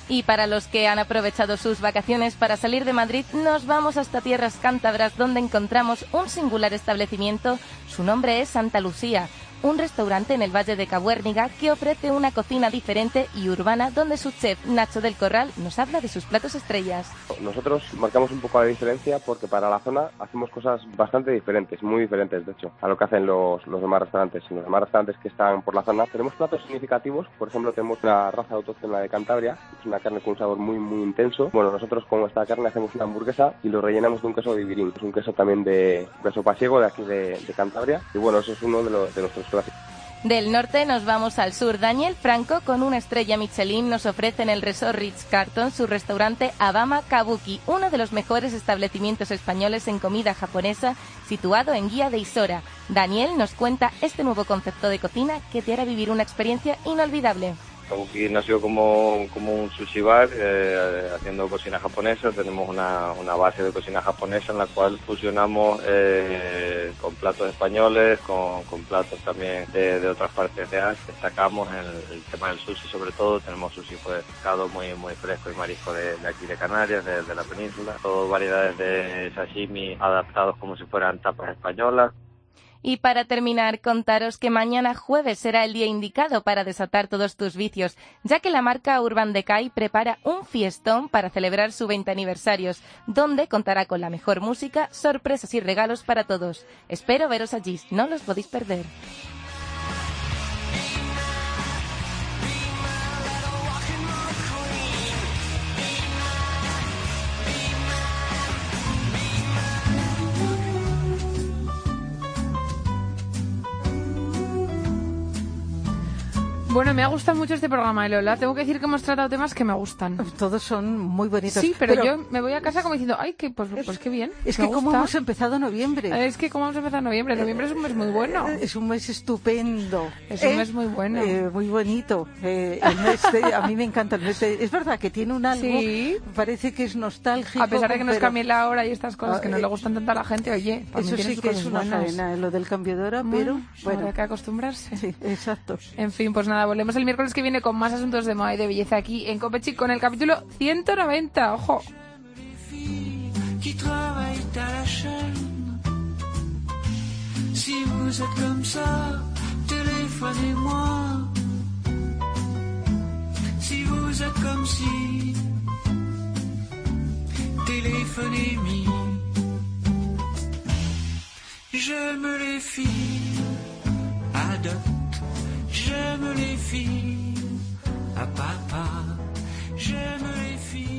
Y 0.10 0.24
para 0.24 0.48
los 0.48 0.68
que 0.68 0.88
han 0.88 1.00
aprovechado 1.00 1.56
sus 1.56 1.80
vacaciones 1.80 2.36
para 2.36 2.58
salir 2.58 2.84
de 2.84 2.92
Madrid, 2.92 3.26
nos 3.34 3.66
vamos 3.66 3.96
hasta 3.96 4.20
tierras 4.20 4.56
cántabras 4.62 5.16
donde 5.18 5.40
encontramos 5.40 6.06
un 6.12 6.30
singular 6.30 6.74
establecimiento. 6.74 7.58
Su 7.90 8.04
nombre 8.04 8.42
es 8.42 8.50
Santa 8.50 8.82
Lucía, 8.82 9.30
un 9.64 9.78
restaurante 9.78 10.34
en 10.34 10.42
el 10.42 10.52
Valle 10.56 10.76
de 10.76 10.88
Cabuérniga 10.88 11.50
que 11.60 11.72
ofrece 11.72 12.12
una 12.12 12.32
cocina 12.32 12.70
diferente 12.70 13.28
y 13.36 13.50
urbana 13.50 13.92
donde 13.92 14.18
su 14.18 14.32
chef 14.32 14.64
Nacho 14.66 15.00
del 15.02 15.16
Corral 15.16 15.52
nos 15.58 15.80
habla 15.80 16.02
de 16.02 16.08
sus 16.10 16.26
platos 16.26 16.54
estrellas. 16.56 17.10
Nosotros 17.42 17.82
marcamos 17.98 18.30
un 18.32 18.42
poco 18.42 18.60
la 18.62 18.68
diferencia 18.68 19.20
porque 19.20 19.48
para 19.48 19.70
la 19.70 19.80
zona 19.80 20.10
hacemos 20.20 20.50
cosas 20.50 20.82
bastante 20.98 21.32
diferentes, 21.32 21.82
muy 21.82 22.02
diferentes 22.02 22.46
de 22.46 22.52
hecho, 22.52 22.72
a 22.82 22.88
lo 22.88 22.98
que 22.98 23.06
hacen 23.06 23.26
los, 23.26 23.66
los 23.68 23.82
demás 23.82 24.02
restaurantes. 24.02 24.44
Los 24.52 24.64
demás 24.66 24.82
restaurantes 24.82 25.18
que 25.22 25.30
están 25.30 25.62
por 25.62 25.74
la 25.76 25.84
zona 25.84 26.06
tenemos 26.08 26.34
platos 26.34 26.62
significativos, 26.64 27.28
por 27.40 27.48
ejemplo 27.48 27.72
tenemos 27.72 28.00
una 28.04 28.32
raza 28.32 28.56
autóctona 28.56 29.00
de 29.00 29.10
Cantabria, 29.10 29.58
es 29.80 29.86
una 29.86 30.00
carne 30.00 30.20
con 30.20 30.34
un 30.34 30.38
sabor 30.40 30.58
muy 30.58 30.78
muy 30.78 31.02
intenso. 31.04 31.50
Bueno, 31.54 31.72
nosotros 31.72 32.04
con 32.06 32.24
esta 32.28 32.46
carne 32.46 32.68
hacemos 32.68 32.94
una 32.96 33.06
hamburguesa 33.06 33.54
y 33.64 33.70
lo 33.70 33.80
rellenamos 33.82 34.22
de 34.22 34.28
un 34.28 34.34
queso 34.34 34.54
de 34.56 34.66
virín, 34.66 34.92
es 34.96 35.02
un 35.02 35.14
queso 35.14 35.32
también 35.32 35.64
de 35.64 36.08
queso 36.22 36.44
pasiego 36.44 36.80
de 36.82 36.88
aquí 36.88 37.02
de, 37.04 37.40
de 37.40 37.54
Cantabria 37.56 38.02
y 38.14 38.18
bueno, 38.18 38.40
eso 38.40 38.52
es 38.52 38.62
uno 38.62 38.84
de, 38.84 38.90
los- 38.90 39.16
de 39.16 39.22
nuestros 39.22 39.46
Del 40.24 40.54
norte 40.54 40.86
nos 40.86 41.04
vamos 41.04 41.38
al 41.38 41.52
sur. 41.52 41.80
Daniel 41.80 42.16
Franco, 42.16 42.62
con 42.62 42.82
una 42.82 42.98
estrella 42.98 43.36
Michelin, 43.36 43.90
nos 43.90 44.06
ofrece 44.06 44.42
en 44.44 44.50
el 44.50 44.62
Resort 44.62 44.98
Ritz 44.98 45.26
Carton 45.30 45.70
su 45.70 45.86
restaurante 45.86 46.54
Abama 46.60 47.02
Kabuki, 47.02 47.60
uno 47.68 47.90
de 47.90 47.98
los 47.98 48.14
mejores 48.14 48.54
establecimientos 48.54 49.32
españoles 49.32 49.90
en 49.90 50.00
comida 50.00 50.34
japonesa, 50.34 50.96
situado 51.28 51.74
en 51.74 51.90
Guía 51.90 52.10
de 52.10 52.20
Isora. 52.20 52.62
Daniel 52.88 53.38
nos 53.38 53.52
cuenta 53.54 53.92
este 54.02 54.24
nuevo 54.24 54.46
concepto 54.46 54.88
de 54.88 55.00
cocina 55.00 55.42
que 55.52 55.62
te 55.62 55.74
hará 55.74 55.84
vivir 55.84 56.10
una 56.10 56.24
experiencia 56.24 56.78
inolvidable. 56.86 57.56
Kabuki 57.94 58.28
nació 58.28 58.60
como, 58.60 59.28
como 59.32 59.54
un 59.54 59.70
sushi 59.70 60.02
bar, 60.02 60.28
eh, 60.34 61.12
haciendo 61.16 61.48
cocina 61.48 61.80
japonesa. 61.80 62.32
Tenemos 62.32 62.68
una, 62.68 63.12
una 63.12 63.36
base 63.36 63.62
de 63.62 63.72
cocina 63.72 64.02
japonesa 64.02 64.52
en 64.52 64.58
la 64.58 64.66
cual 64.66 64.98
fusionamos 64.98 65.80
eh, 65.86 66.92
con 67.00 67.14
platos 67.14 67.50
españoles, 67.50 68.20
con, 68.22 68.64
con 68.64 68.82
platos 68.86 69.20
también 69.20 69.72
de, 69.72 70.00
de 70.00 70.08
otras 70.08 70.32
partes 70.32 70.72
de 70.72 70.82
Asia. 70.82 71.06
Destacamos 71.06 71.70
el, 72.12 72.24
tema 72.24 72.50
del 72.50 72.58
sushi 72.58 72.88
sobre 72.88 73.12
todo. 73.12 73.40
Tenemos 73.40 73.72
sushi 73.74 73.96
pues, 74.04 74.24
pescado 74.24 74.68
muy, 74.70 74.96
muy 74.96 75.14
fresco 75.14 75.52
y 75.52 75.56
marisco 75.56 75.94
de, 75.94 76.18
de 76.18 76.28
aquí 76.28 76.48
de 76.48 76.58
Canarias, 76.58 77.06
de, 77.06 77.22
de 77.22 77.36
la 77.36 77.44
península. 77.44 77.96
Todo 78.02 78.28
variedades 78.28 78.76
de 78.80 79.32
sashimi 79.36 79.96
adaptados 80.00 80.58
como 80.58 80.76
si 80.76 80.84
fueran 80.86 81.20
tapas 81.20 81.52
españolas. 81.52 82.12
Y 82.84 82.98
para 82.98 83.24
terminar, 83.24 83.80
contaros 83.80 84.38
que 84.38 84.50
mañana 84.50 84.94
jueves 84.94 85.40
será 85.40 85.64
el 85.64 85.72
día 85.72 85.86
indicado 85.86 86.44
para 86.44 86.66
desatar 86.66 87.08
todos 87.08 87.38
tus 87.38 87.56
vicios, 87.56 87.98
ya 88.24 88.42
que 88.42 88.50
la 88.50 88.62
marca 88.62 89.02
Urban 89.02 89.32
Decay 89.32 89.70
prepara 89.70 90.20
un 90.24 90.46
fiestón 90.46 91.08
para 91.08 91.30
celebrar 91.30 91.72
su 91.72 91.88
20 91.88 92.12
aniversarios, 92.12 92.82
donde 93.08 93.48
contará 93.48 93.86
con 93.86 94.02
la 94.02 94.10
mejor 94.10 94.42
música, 94.42 94.90
sorpresas 94.92 95.54
y 95.54 95.62
regalos 95.62 96.04
para 96.04 96.26
todos. 96.26 96.66
Espero 96.90 97.30
veros 97.30 97.54
allí, 97.54 97.80
no 97.90 98.08
los 98.08 98.22
podéis 98.22 98.48
perder. 98.48 98.86
Bueno, 116.74 116.92
me 116.96 117.04
ha 117.04 117.08
gustado 117.08 117.38
mucho 117.38 117.54
este 117.54 117.70
programa, 117.70 118.08
Lola. 118.10 118.36
Tengo 118.36 118.56
que 118.56 118.62
decir 118.62 118.80
que 118.80 118.86
hemos 118.86 119.04
tratado 119.04 119.30
temas 119.30 119.54
que 119.54 119.64
me 119.64 119.74
gustan. 119.74 120.18
Todos 120.40 120.64
son 120.64 120.98
muy 120.98 121.28
bonitos. 121.30 121.62
Sí, 121.62 121.76
pero, 121.78 122.04
yo 122.04 122.26
me 122.32 122.42
voy 122.42 122.54
a 122.54 122.62
casa 122.62 122.82
como 122.82 122.94
diciendo, 122.96 123.16
ay, 123.20 123.34
que 123.34 123.52
pues, 123.52 123.70
pues 123.86 124.00
qué 124.00 124.10
bien. 124.10 124.32
Es 124.44 124.58
que 124.58 124.68
como 124.70 124.92
hemos 124.92 125.14
empezado 125.14 125.60
noviembre. 125.60 126.26
Es 126.26 126.36
que 126.36 126.50
como 126.50 126.66
hemos 126.66 126.76
empezado 126.78 127.04
noviembre. 127.04 127.36
Noviembre 127.36 127.68
es 127.68 127.74
un 127.74 127.82
mes 127.84 127.94
muy 127.94 128.08
bueno. 128.08 128.48
Es 128.48 128.76
un 128.76 128.88
mes 128.88 129.08
estupendo. 129.08 130.10
Es 130.30 130.42
un 130.42 130.58
mes 130.58 130.74
muy 130.74 130.88
bueno. 130.88 131.22
Eh, 131.22 131.48
muy 131.54 131.68
bonito. 131.68 132.28
Eh, 132.42 132.80
el 132.82 132.96
mes 133.02 133.22
de- 133.32 133.54
a 133.54 133.62
mí 133.68 133.76
me 133.76 133.84
encanta 133.84 134.16
el 134.16 134.24
mes 134.24 134.40
de- 134.40 134.64
Es 134.64 134.72
verdad 134.72 134.98
que 134.98 135.12
tiene 135.12 135.34
un 135.34 135.46
algo, 135.46 135.64
Sí. 135.80 136.18
parece 136.36 136.74
que 136.74 136.86
es 136.86 136.96
nostálgico. 136.96 137.64
A 137.64 137.68
pesar 137.68 137.92
de 137.92 138.00
que 138.00 138.04
nos 138.04 138.16
pero- 138.16 138.26
cambie 138.28 138.44
la 138.46 138.68
hora 138.68 138.84
y 138.86 138.90
estas 138.92 139.16
cosas 139.16 139.42
que 139.42 139.48
no 139.50 139.58
Ah, 139.58 139.60
le 139.60 139.66
eh, 139.66 139.70
gustan 139.70 139.94
tanto 139.94 140.12
a 140.12 140.16
la 140.16 140.24
gente, 140.24 140.50
oye, 140.52 140.86
Eso 140.98 141.18
sí 141.18 141.38
que 141.38 141.50
es 141.52 141.66
una 141.66 141.82
buenas. 141.82 142.00
cadena, 142.06 142.36
lo 142.36 142.50
del 142.50 142.66
cambio 142.68 142.98
de 142.98 143.04
hora, 143.04 143.24
pero 143.30 143.62
bueno. 143.84 144.00
Habrá 144.00 144.14
que 144.14 144.22
acostumbrarse. 144.22 144.98
Sí, 144.98 145.14
exacto. 145.22 145.78
En 145.98 146.12
fin, 146.12 146.34
pues 146.34 146.48
nada, 146.48 146.63
volvemos 146.66 146.96
el 146.96 147.06
miércoles 147.06 147.34
que 147.34 147.42
viene 147.42 147.62
con 147.62 147.76
más 147.76 147.94
asuntos 147.94 148.26
de 148.26 148.36
moda 148.36 148.54
y 148.54 148.58
de 148.58 148.68
belleza 148.68 148.98
aquí 148.98 149.26
en 149.28 149.40
Copechic 149.40 149.76
con 149.76 149.92
el 149.92 150.00
capítulo 150.00 150.44
190. 150.60 151.54
Ojo. 151.56 151.82
Si 157.54 157.84
vous 157.86 158.22
êtes 158.22 158.36
comme 158.42 158.66
ça, 158.66 159.22
téléphonez-moi. 159.68 161.30
Si 163.60 163.84
vous 163.84 164.22
êtes 164.22 164.40
comme 164.42 164.66
si, 164.66 165.34
téléphonez-moi. 167.66 168.74
J'aime 171.74 172.28
les 172.40 172.60
filles 172.60 173.44
à 174.34 174.58
dot, 174.58 174.93
J'aime 175.94 176.34
les 176.36 176.58
filles, 176.58 177.36
ah, 178.18 178.26
papa, 178.36 178.86
j'aime 179.76 180.28
les 180.42 180.58
filles. 180.58 180.93